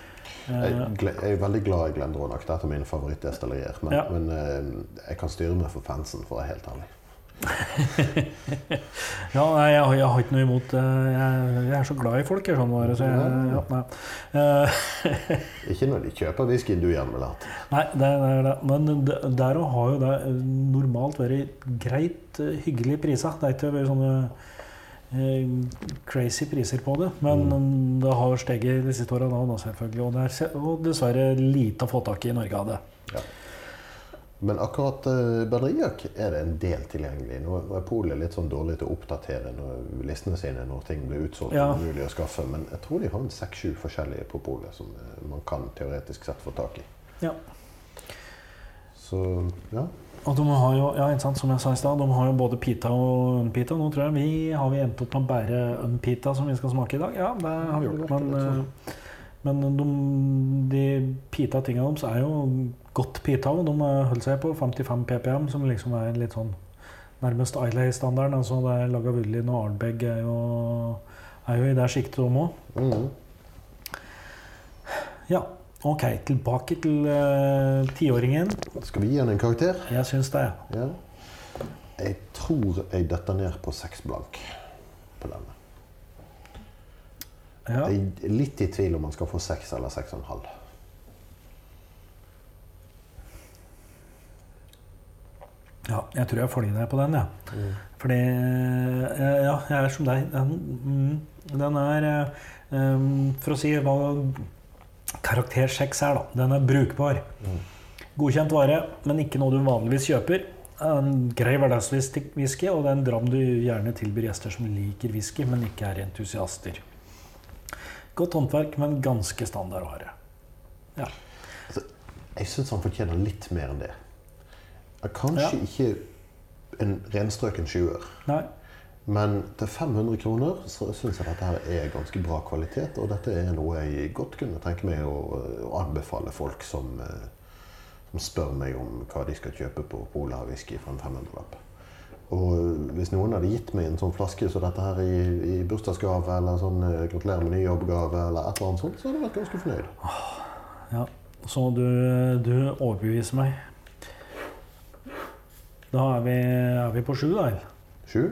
[0.48, 2.46] jeg er veldig glad i Glendronach.
[2.48, 3.80] Det er mine favorittdestillerier.
[3.84, 4.04] Men, Ja.
[4.12, 6.88] men eh, jeg kan styre meg for fansen, for å være helt ærlig.
[8.18, 10.82] ja, nei, jeg, har- jeg har ikke noe imot det.
[11.14, 13.18] Jeg, jeg er så glad i folk, jeg, sånn bare, så jeg,
[13.54, 13.82] ja.
[14.42, 14.80] Eh,
[15.76, 17.48] Ikke når de kjøper whiskyen du gjerne ville hatt.
[17.74, 18.42] Nei, det er det.
[18.48, 18.56] det.
[18.72, 20.42] Men der òg har jo det eh,
[20.78, 23.38] normalt vært greit eh, hyggelige priser.
[23.42, 24.54] Det er ikke sånne eh,
[26.06, 27.10] crazy priser på det.
[27.24, 30.02] Men det har steget de siste åra, da, selvfølgelig.
[30.04, 32.80] Og det er og dessverre lite å få tak i i Norge av det.
[33.14, 33.22] Ja.
[34.40, 35.08] Men akkurat
[35.50, 37.40] batterijakk er det en del tilgjengelig.
[37.42, 41.08] Nå nå er Polet litt sånn dårlig til å oppdatere når listene sine når ting
[41.10, 41.72] blir utsolgt Ja.
[41.74, 42.46] mulig å skaffe.
[42.46, 46.26] Men jeg tror de har en seks-sju forskjellige på Polet som eh, man kan teoretisk
[46.28, 46.86] sett få tak i.
[47.26, 47.34] Ja.
[48.94, 49.88] Så ja.
[50.28, 52.60] Og de har jo, ja, sant, som jeg sa i stad, de har jo både
[52.60, 53.78] pita og unpita.
[53.80, 56.98] Nå tror jeg vi har vi endt opp med bare unpita som vi skal smake
[56.98, 57.16] i dag.
[57.16, 58.10] Ja, det har vi gjort.
[58.12, 58.94] Men, eh,
[59.48, 59.86] Men de,
[60.72, 62.32] de pita tinga deres er jo
[62.98, 66.50] godt pita, og de holder seg på 55 ppm, som liksom er litt sånn
[67.22, 68.42] nærmest Islay-standarden.
[68.42, 70.98] Altså det er Lagavulin og Arnbeg er jo,
[71.48, 72.60] er jo i det sjiktet, de òg.
[72.76, 73.08] Mhm.
[75.30, 75.42] Ja,
[75.84, 76.06] ok.
[76.26, 78.52] Tilbake til eh, tiåringen.
[78.84, 79.82] Skal vi gi han en karakter?
[79.94, 80.46] Jeg syns det.
[80.74, 80.88] Ja.
[81.98, 84.40] Jeg tror jeg detter ned på seks blank
[85.22, 85.56] på denne.
[87.68, 87.88] Ja.
[87.90, 90.48] Jeg er litt i tvil om man skal få seks eller seks og en halv.
[95.88, 97.16] ja, jeg tror jeg følger deg på den.
[97.16, 97.24] Ja.
[98.02, 100.28] Fordi eh, Ja, jeg er som deg.
[100.34, 102.08] Den, mm, den er
[102.72, 103.96] um, For å si hva
[105.24, 106.26] karakter seks her, da.
[106.44, 107.22] Den er brukbar.
[108.18, 110.46] Godkjent vare, men ikke noe du vanligvis kjøper.
[110.82, 115.46] En grei hverdagswhisky, og det er en dram du gjerne tilbyr gjester som liker whisky,
[115.50, 116.78] men ikke er entusiaster.
[118.18, 120.12] Godt håndverk, men ganske standard vare.
[120.98, 121.08] Ja.
[122.38, 123.92] Jeg syns han fortjener litt mer enn det.
[125.18, 125.64] Kanskje Ja.
[125.64, 128.02] ikke en renstrøken sjuer.
[128.28, 128.44] Nei.
[129.08, 132.98] Men til 500 kroner så syns jeg dette her er ganske bra kvalitet.
[133.00, 135.14] Og dette er noe jeg godt kunne tenke meg å,
[135.64, 137.30] å anbefale folk som, eh,
[138.12, 141.56] som spør meg om hva de skal kjøpe på Polar whisky for en 500-lapp.
[142.36, 145.22] Og hvis noen hadde gitt meg en sånn flaske som dette her i,
[145.54, 149.08] i bursdagsgave, eller sånn eh, gratulerer med ny jobbgave, eller et eller annet sånt, så
[149.08, 149.88] hadde jeg vært ganske fornøyd.
[150.92, 151.06] Ja,
[151.48, 151.88] så du,
[152.44, 153.56] du overbeviser meg.
[155.96, 156.36] Da er vi,
[156.84, 157.48] er vi på sju, da?
[157.54, 157.64] eller?
[158.12, 158.26] Sju?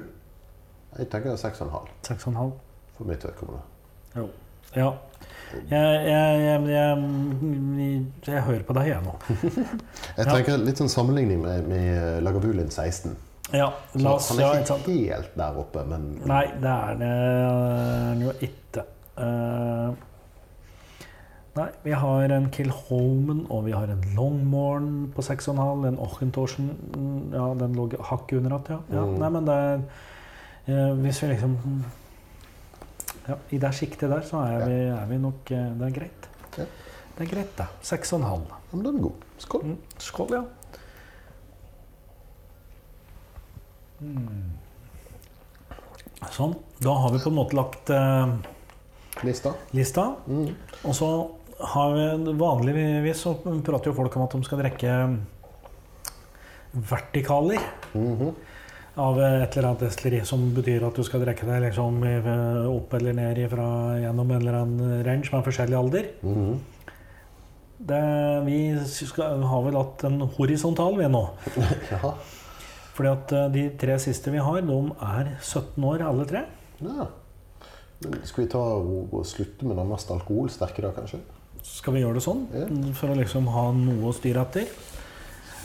[0.97, 2.53] Jeg tenker Seks og en halv?
[2.97, 3.61] for mitt vedkommende.
[4.15, 4.29] Jo.
[4.75, 4.89] Ja.
[5.69, 9.13] Jeg, jeg, jeg, jeg, hører på deg, jeg nå.
[10.17, 13.13] Jeg tenker litt sånn sammenligning med, med Lagavulin 16.
[13.53, 13.69] Ja,
[14.01, 18.33] la oss han er ikke helt der oppe, men Nei, det er det er jo
[18.47, 18.83] ikke.
[19.21, 19.93] Eh,
[21.59, 25.85] nei, vi har en Kilholmen, og vi har en Longmorn på 6,5.
[25.91, 28.81] En Ochentorsen mm, Ja, den lå hakket under att, ja.
[28.91, 29.05] ja.
[29.05, 29.15] Mm.
[29.21, 29.87] Nei, men det er
[30.65, 31.55] Hvis vi liksom
[33.27, 36.27] ja, I det sjiktet der, så er, vi, er vi nok eh, Det er greit.
[36.57, 36.65] Ja.
[37.15, 37.67] Det er greit, det.
[37.85, 38.21] 6,5.
[38.49, 39.25] Ja, men den er god.
[39.39, 39.63] Skål.
[39.63, 39.77] Mm.
[40.03, 40.43] Skål, ja.
[44.01, 44.51] Mm.
[46.35, 46.55] Sånn.
[46.83, 48.35] Da har vi på en måte lagt eh,
[49.23, 49.53] Lista.
[49.77, 50.09] lista.
[50.27, 50.49] Mm.
[50.83, 51.09] Og så
[51.75, 54.95] har vi vanligvis så prater jo folk om at de skal drikke
[56.75, 57.61] vertikaler
[57.95, 58.33] Mhm.
[58.95, 61.99] Av et eller annet destilleri, som betyr at du skal drikke deg liksom
[62.71, 63.67] opp eller ned ifra,
[63.99, 66.09] gjennom en eller annen range med forskjellig alder.
[66.23, 66.55] Mhm.
[67.85, 67.99] Det,
[68.45, 71.25] vi skal, har vel hatt en horisontal, vi nå.
[71.91, 72.13] ja.
[72.95, 76.45] Fordi at eh, de tre siste vi har, de er 17 år, alle tre.
[76.79, 77.09] Ja.
[77.99, 81.19] Men skal vi ta og, og slutte med den mest alkoholsterke da, kanskje?
[81.65, 82.45] Skal vi gjøre det sånn?
[82.55, 82.65] Ja.
[82.95, 84.71] For å liksom ha noe å styre etter?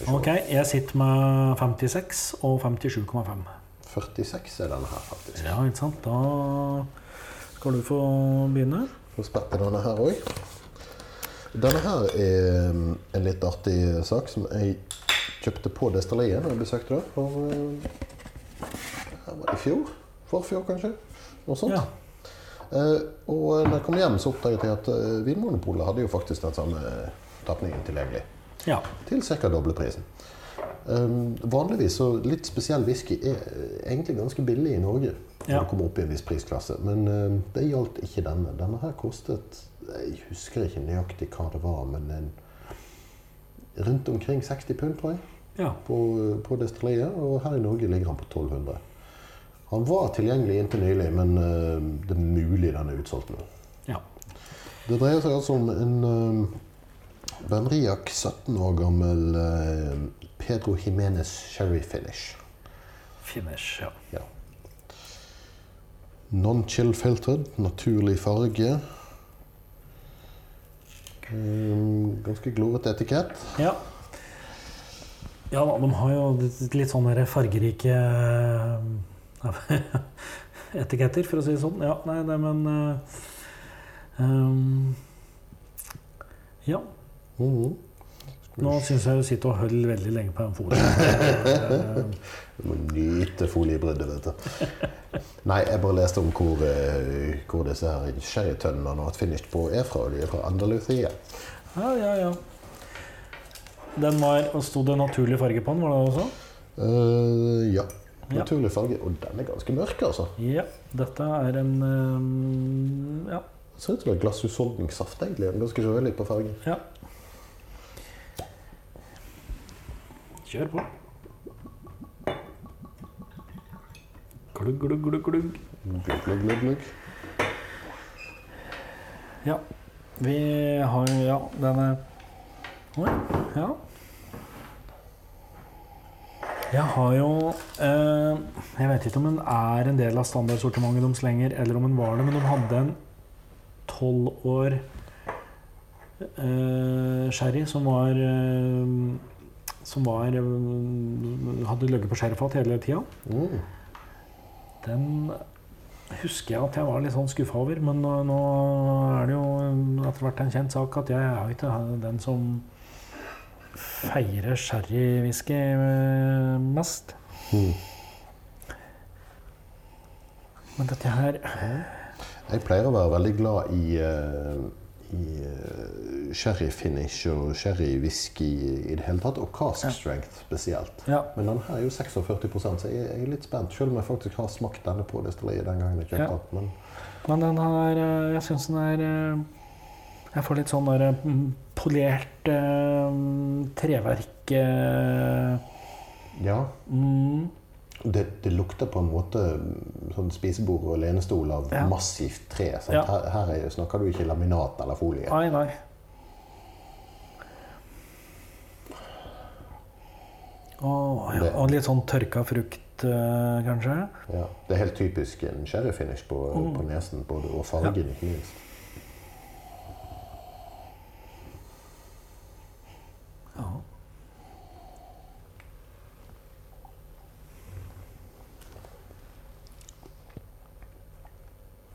[0.08, 3.42] Ok, jeg sitter med 56 og 57,5.
[3.90, 5.44] 46 er denne her, faktisk.
[5.44, 6.04] Ja, ikke sant?
[6.04, 6.84] Da
[7.56, 8.00] skal du få
[8.54, 8.86] begynne.
[9.16, 10.22] Få spette denne her òg.
[11.52, 14.78] Denne her er mm, en litt artig sak som jeg
[15.44, 17.04] kjøpte på destilleriet da jeg besøkte det.
[17.14, 17.28] For,
[19.28, 19.94] det i fjor?
[20.30, 20.94] Forfjor, kanskje?
[21.44, 21.76] Noe sånt.
[21.76, 21.84] Ja.
[22.70, 26.44] Uh, og når jeg kom hjem, så oppdaget jeg at eh, Vinmonopolet hadde jo faktisk
[26.46, 26.82] den samme
[27.48, 28.22] tapningen tilgjengelig.
[28.66, 28.80] Ja.
[29.08, 29.48] Til ca.
[29.48, 30.02] doble prisen.
[30.90, 33.36] Um, vanligvis så litt spesiell whisky er
[33.86, 35.60] egentlig ganske billig i Norge når Ja.
[35.60, 36.76] du kommer opp i en viss prisklasse.
[36.84, 38.52] Men um, det gjaldt ikke denne.
[38.58, 42.30] Denne her kostet Jeg husker ikke nøyaktig hva det var, men en,
[43.86, 45.18] rundt omkring 60 pund, tror jeg,
[45.58, 45.70] ja.
[45.86, 45.96] på,
[46.44, 47.10] på destilleriet.
[47.16, 48.76] Og her i Norge ligger han på 1200.
[49.70, 53.42] Han var tilgjengelig inntil nylig, men uh, det er mulig den er utsolgt nå.
[53.88, 54.00] ja.
[54.88, 56.38] Det dreier seg altså om en um,
[57.48, 59.96] Benriac 17 år gammel uh,
[60.38, 62.36] Pedro Jimenez Sherry Finish.
[63.22, 63.90] Finish, ja.
[64.10, 64.22] Ja.
[66.30, 68.78] Non-chill filtered, naturlig farge.
[71.32, 73.32] Um, ganske glorete etikett.
[73.58, 73.74] Ja.
[75.50, 76.26] Ja da, de har jo
[76.78, 78.76] litt sånne fargerike eh,
[80.84, 81.82] etiketter, for å si det sånn.
[81.82, 83.18] Ja, nei, det, men eh,
[84.22, 84.96] um,
[86.68, 86.82] Ja.
[87.40, 87.70] Mhm.
[88.60, 92.14] Nå syns jeg du sitter og holder veldig lenge på den folien.
[92.60, 95.22] Du må nyte foliebruddet, vet du.
[95.48, 99.48] Nei, jeg bare leste om hvor, eh, hvor disse her sherrytønnene han har hatt finished
[99.48, 100.02] på, er fra.
[100.12, 101.08] De er fra Andalusia.
[101.78, 102.34] Ja, ja, ja.
[103.96, 106.26] Den var Sto det naturlig farge på den, var det også?
[106.76, 107.86] Uh, ja.
[108.28, 108.42] Ja.
[108.42, 109.00] Naturlig farge.
[109.00, 110.28] Og den er ganske mørk, altså.
[110.38, 110.66] Ja.
[110.92, 113.40] Dette er en um, Ja.
[113.80, 115.48] Ser ut som et glass husholdningssaft, egentlig.
[115.48, 116.52] Den er Ganske rødlig på fargen.
[116.66, 116.76] Ja.
[120.50, 120.82] Kjør på.
[124.58, 125.60] Glugg, glugg, glugg, glugg.
[125.84, 126.88] Glugg, glugg, glugg, glugg.
[129.46, 129.60] Ja.
[130.18, 130.34] Vi
[130.82, 131.94] har jo Ja, den er
[132.98, 133.14] Oi.
[133.54, 133.68] Ja.
[136.72, 137.30] Jeg har jo
[137.86, 138.34] eh,
[138.80, 141.96] Jeg vet ikke om den er en del av standardsortimentet deres lenger, eller om den
[141.96, 142.94] var det, men de hadde en
[143.86, 144.80] tolv år
[146.20, 149.29] eh, sherry som var eh,
[149.90, 153.02] Som var eh, Hadde ligget på Sherifat hele tida.
[153.26, 153.56] Mm.
[154.86, 155.06] Den
[156.22, 158.38] husker jeg at jeg var litt sånn skuffa over, men nå,
[159.20, 159.44] er det jo
[160.08, 162.48] etter hvert en kjent sak at jeg er jo ikke den som
[163.80, 167.14] feirer sherrywhisky eh, mest.
[167.54, 167.72] Mm.
[170.78, 171.38] Men dette her
[172.50, 174.62] Jeg pleier å være veldig glad i, eh,
[175.12, 178.50] i eh, sherry finish og sherry whisky
[178.90, 179.90] i det hele tatt, og cask Ja.
[179.90, 181.04] strength spesielt.
[181.08, 181.22] Ja.
[181.36, 184.36] Men den her er jo 46% så jeg, er litt spent, selv om jeg faktisk
[184.36, 186.38] har smakt denne på destilleriet den gangen jeg kjøpte Ja.
[186.52, 186.60] den.
[186.60, 186.70] Men
[187.28, 189.38] Men den her eh, Jeg syns den er eh,
[190.34, 192.44] Jeg får litt sånn der mm, polert
[193.76, 194.50] treverk
[196.40, 196.58] ja,
[196.90, 197.50] mm,
[198.04, 201.82] det, det lukter på en måte mm, sånn spisebord og lenestol av Ja.
[201.88, 202.70] massivt tre.
[202.88, 203.02] Ja.
[203.04, 205.28] Her, her er, snakker du ikke laminat eller folie.
[205.28, 205.66] Nei, nei.
[210.80, 213.96] Og, ja, og litt sånn tørka frukt, eh, kanskje.
[214.32, 214.46] Ja.
[214.68, 216.72] Det er helt typisk en sherryfinish på, Mm.
[216.76, 218.52] på nesen, både, og fargen ikke minst.
[223.58, 223.68] Ja.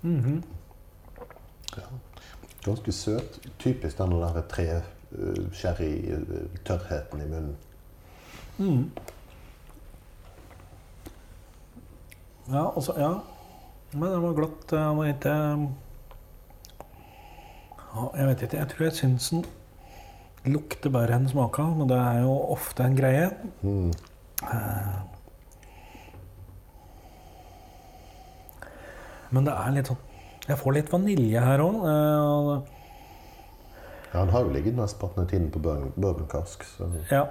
[0.05, 0.43] Mhm.
[2.65, 3.39] Ganske søt.
[3.59, 7.57] Typisk den der tre uh, sherry-tørrheten i munnen.
[8.57, 8.91] Mm.
[12.51, 13.13] Ja, altså, ja.
[13.93, 14.69] Men den var glatt.
[14.69, 15.35] Det var ikke
[17.95, 18.57] ja, Jeg vet ikke.
[18.57, 19.45] Jeg tror jeg syns den
[20.45, 23.29] lukter bedre enn smaker, men det er jo ofte en greie.
[23.61, 23.93] Mm.
[29.31, 30.01] Men det er litt sånn
[30.47, 31.77] Jeg får litt vanilje her òg.
[34.13, 36.63] Ja, han har jo ligget mesteparten av tiden på bourbon, bourbon cask.
[36.63, 36.85] Så.
[37.11, 37.23] Ja.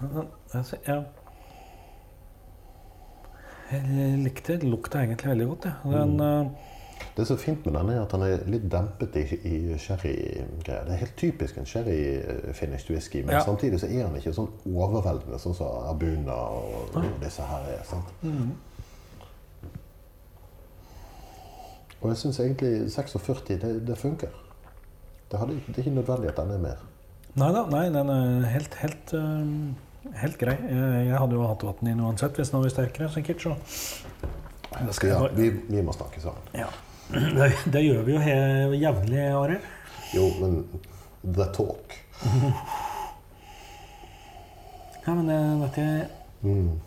[0.00, 1.02] Men, altså, ja.
[3.70, 5.68] Jeg likte lukta egentlig veldig godt.
[5.68, 5.98] Ja.
[5.98, 6.50] Den, mm.
[7.16, 10.84] Det som er fint med denne, er at han er litt dempet i, i sherry-greier.
[10.88, 13.44] Det er helt typisk en sherry-finished whisky, men Ja.
[13.44, 17.84] samtidig så er han ikke sånn overveldende sånn som Arbuna og, og disse her er.
[17.86, 18.10] sant?
[18.22, 18.54] mm.
[22.04, 24.32] Og jeg syns egentlig 46 det, det funker.
[25.32, 26.82] Det, hadde, det er ikke nødvendig at den er mer.
[27.40, 27.64] Nei da,
[27.96, 30.58] den er helt, helt, eh, helt grei.
[30.68, 33.40] Jeg, jeg hadde jo hatt vann inn uansett hvis den var sterkere, sikkert.
[33.42, 33.56] Så.
[35.08, 36.50] Ja, vi, vi må snakke sammen.
[36.54, 36.68] ja.
[37.38, 38.20] det, det gjør vi jo
[38.80, 39.66] jevnlig, Arild.
[40.14, 40.60] Jo, men
[41.24, 41.96] the talk.
[45.04, 45.86] Ja, men det dette
[46.44, 46.80] Mm.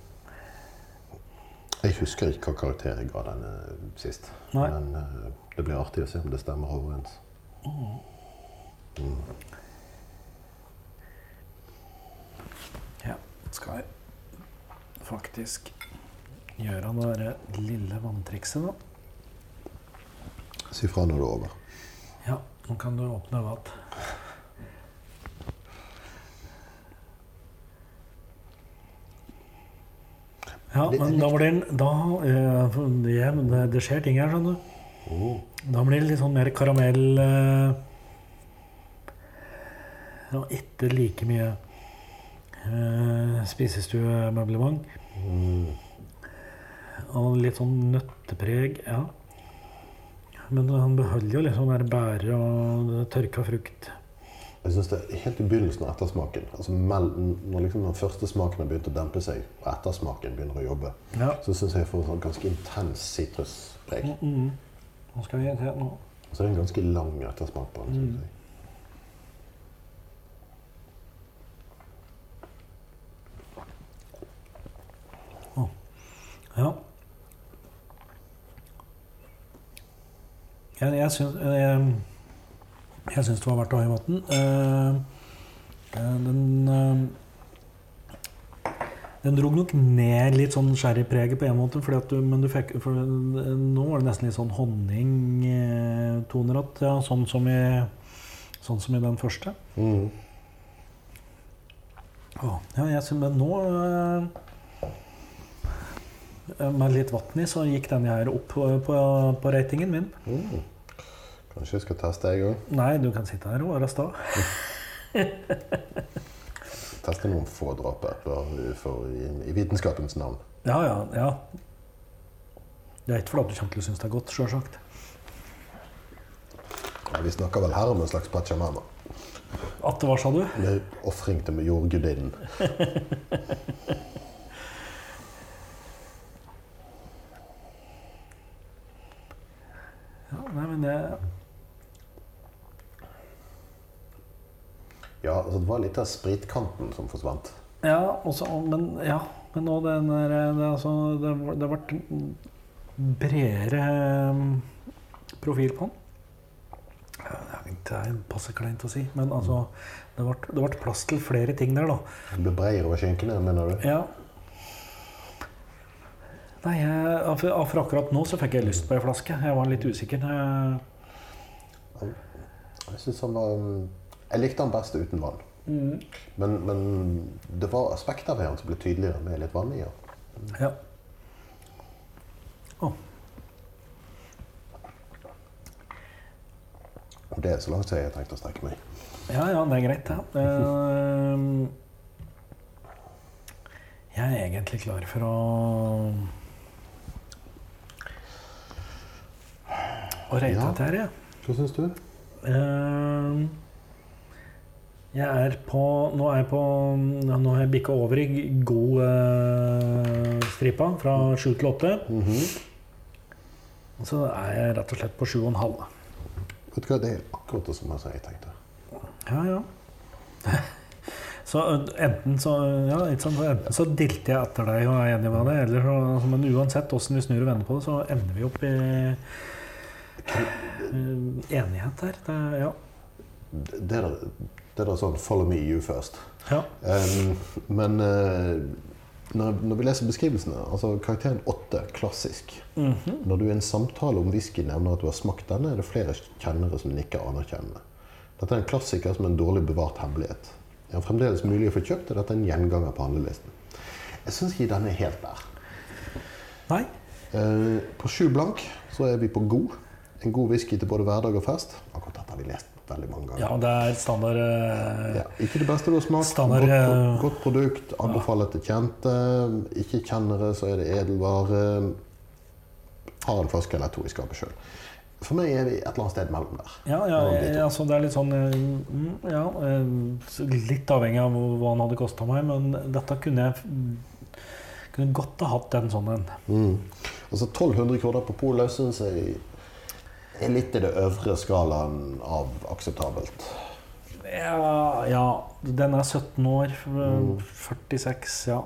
[1.83, 3.51] Jeg husker ikke hva karakter jeg ga denne
[4.01, 4.31] sist.
[4.57, 4.65] Nei.
[4.73, 7.19] Men uh, det blir artig å se om det stemmer overens.
[13.05, 13.17] Ja,
[13.53, 13.85] skal jeg
[15.05, 15.71] faktisk
[16.57, 18.73] gjøre det derre lille vanntrikset, da.
[20.73, 21.59] Si fra når det er over.
[22.27, 23.69] Ja, nå kan du åpne vann.
[30.77, 31.91] Ja, men da blir den da,
[32.27, 34.73] eh, for det, det, det skjer ting her, skjønner du.
[35.09, 35.37] Oh.
[35.73, 37.69] Da blir det litt sånn mer karamell eh,
[40.35, 41.47] Og ikke like mye
[42.67, 44.83] eh, spisestuemøblement.
[45.23, 45.69] Mm.
[47.17, 49.05] Og litt sånn nøttepreg, ja.
[50.51, 53.89] Men han beholder jo liksom der bære og tørka frukt.
[54.67, 58.59] Jeg synes det er Helt i begynnelsen av ettersmaken, altså når liksom den første smaken
[58.59, 61.29] har begynt å dempe seg, og ettersmaken begynner å jobbe, Ja.
[61.45, 64.09] så syns jeg jeg får sånn ganske intens sitruspreg.
[64.21, 64.51] Mm, mm.
[65.15, 65.87] Nå skal vi se nå.
[66.31, 67.95] Så det er en ganske lang ettersmak på den.
[67.95, 68.19] Mm.
[68.19, 68.33] jeg.
[76.57, 76.71] Ja.
[80.81, 81.35] Jeg, jeg syns
[83.15, 84.15] jeg, syns det var verdt å ha i vann.
[84.37, 84.91] Eh,
[85.99, 86.41] eh, den
[86.73, 86.97] eh,
[89.23, 92.47] Den dro nok ned litt sånn sherrypreget på en måte, fordi at du, men du
[92.51, 97.61] fikk for Nå var det nesten litt sånn honningtoner igjen, ja, sånn som i
[98.67, 99.53] Sånn som i den første.
[99.77, 100.09] Mm.
[102.37, 104.23] Å, ja, jeg syns men nå eh,
[106.75, 108.95] Med litt vann i, så gikk denne her opp på, på,
[109.41, 110.07] på ratingen min.
[110.27, 110.61] Mm.
[111.57, 112.65] Kanskje jeg skal teste, jeg òg.
[112.77, 114.11] Nei, du kan sitte her og være sta.
[117.07, 118.19] Teste noen få dråper
[118.77, 120.37] for i, i vitenskapens navn.
[120.67, 121.29] Ja, ja, ja.
[123.07, 124.77] Det er ikke fordi du kommer til å synes det er godt, sjølsagt.
[127.07, 128.83] Ja, vi snakker vel her om en slags pachamama.
[129.87, 130.43] At var, sa du?
[130.61, 132.35] Med ofring til jordgudinnen.
[140.27, 140.93] Ja, nei, men det
[145.27, 147.51] Ja, altså det var litt av spritkanten som forsvant.
[147.85, 149.19] Ja, også, men ja,
[149.53, 151.99] men nå den der Det, altså, det, det ble
[152.97, 154.43] bredere eh,
[155.43, 156.03] profil på den.
[157.87, 159.65] Det er passe kleint å si, men altså
[160.17, 161.97] det ble, det ble plass til flere ting der, da.
[162.33, 163.85] Det ble bredere over skjenkene, mener du?
[163.87, 163.99] Ja.
[166.63, 169.37] Nei, jeg, for, for akkurat nå så fikk jeg lyst på ei flaske.
[169.45, 170.23] Jeg var litt usikker.
[172.01, 173.85] Jeg, synes han var um,
[174.31, 175.37] Jeg likte han best uten vann.
[175.65, 176.01] mm,
[176.37, 176.81] Men, men
[177.61, 179.79] det var aspekter ved han som ble tydeligere med litt vann i.
[179.79, 179.91] Ja.
[180.59, 180.71] ja.
[182.81, 182.93] Oh.
[187.31, 188.77] Og det er så langt jeg har tenkt å strekke meg.
[189.31, 190.41] ja, ja, det er greit, det.
[190.41, 191.67] Ehm,
[194.17, 195.33] jeg er egentlig klar for å
[200.27, 200.65] Å rate Ja.
[200.67, 201.09] dette her, jeg.
[201.45, 201.83] Hva syns du?
[202.51, 203.45] Ehm,
[205.17, 206.61] Jeg er på Nå er jeg på
[207.25, 208.25] Nå har jeg bikka over i
[208.67, 211.93] god eh, stripa, fra sju til åtte.
[212.11, 212.41] Mhm.
[214.05, 215.79] Så er jeg rett og slett på sju og en halv.
[216.75, 218.53] Vet du hva, Det er akkurat det samme som jeg tenkte.
[219.31, 219.61] Ja, ja.
[221.47, 221.61] Så
[221.95, 222.53] enten så
[222.89, 225.85] ja, ikke sant, enten så dilter jeg etter deg og er enig med deg, eller
[225.85, 228.57] så, altså, men uansett åssen vi snur og vender på det, så ender vi opp
[228.67, 228.71] i
[230.33, 232.19] eh, enighet her.
[232.27, 232.71] Det, ja.
[233.63, 234.01] Det det
[234.77, 236.19] det er da sånn 'follow me, you first'.
[236.51, 236.63] ja.
[236.81, 237.37] Um,
[237.67, 238.61] men uh,
[239.33, 243.23] når, når vi leser beskrivelsene, altså karakteren 8, klassisk Mhm.
[243.25, 245.85] Når du i en samtale om whisky nevner at du har smakt denne, er det
[245.85, 247.81] flere kjennere som nikker anerkjennende.
[248.39, 250.51] Dette er en klassiker som er en dårlig bevart hemmelighet.
[250.89, 253.49] Er den fremdeles mulig å få kjøpt, er dette en gjenganger på handlelisten.
[254.27, 255.43] Jeg syns ikke den er helt der.
[256.69, 256.83] Nei.
[257.33, 258.61] Eh, på sju blank
[258.93, 259.73] så er vi på god.
[260.23, 261.75] En god whisky til både hverdag og fest.
[261.93, 263.43] Akkurat dette har vi lest veldig mange ganger.
[263.43, 266.29] Ja, det er standard eh, Ja, ikke det beste du har smakt.
[266.31, 267.93] Standard, godt, eh, godt produkt.
[268.03, 269.13] Anbefaler til kjente.
[269.83, 271.61] Ikke kjennere, så er det edelvare.
[273.27, 274.57] Har en flaske eller to i skapet sjøl.
[275.25, 276.73] For meg er vi et eller annet sted mellom der.
[276.85, 279.45] Ja, ja, Mellom de altså det er litt sånn eh, mm, Ja,
[280.69, 283.63] litt avhengig av hva han hadde kosta meg, men dette kunne jeg
[284.97, 286.23] kunne godt ha hatt en sånn en.
[286.49, 286.77] Mm.
[287.29, 289.35] Altså 1200 kroner på polet syns jeg
[290.41, 293.47] er litt i det øvre skalaen av akseptabelt.
[294.27, 295.27] Ja, ja,
[295.61, 296.73] den er 17 år.
[296.85, 297.37] Mm.
[297.41, 298.63] 46, ja.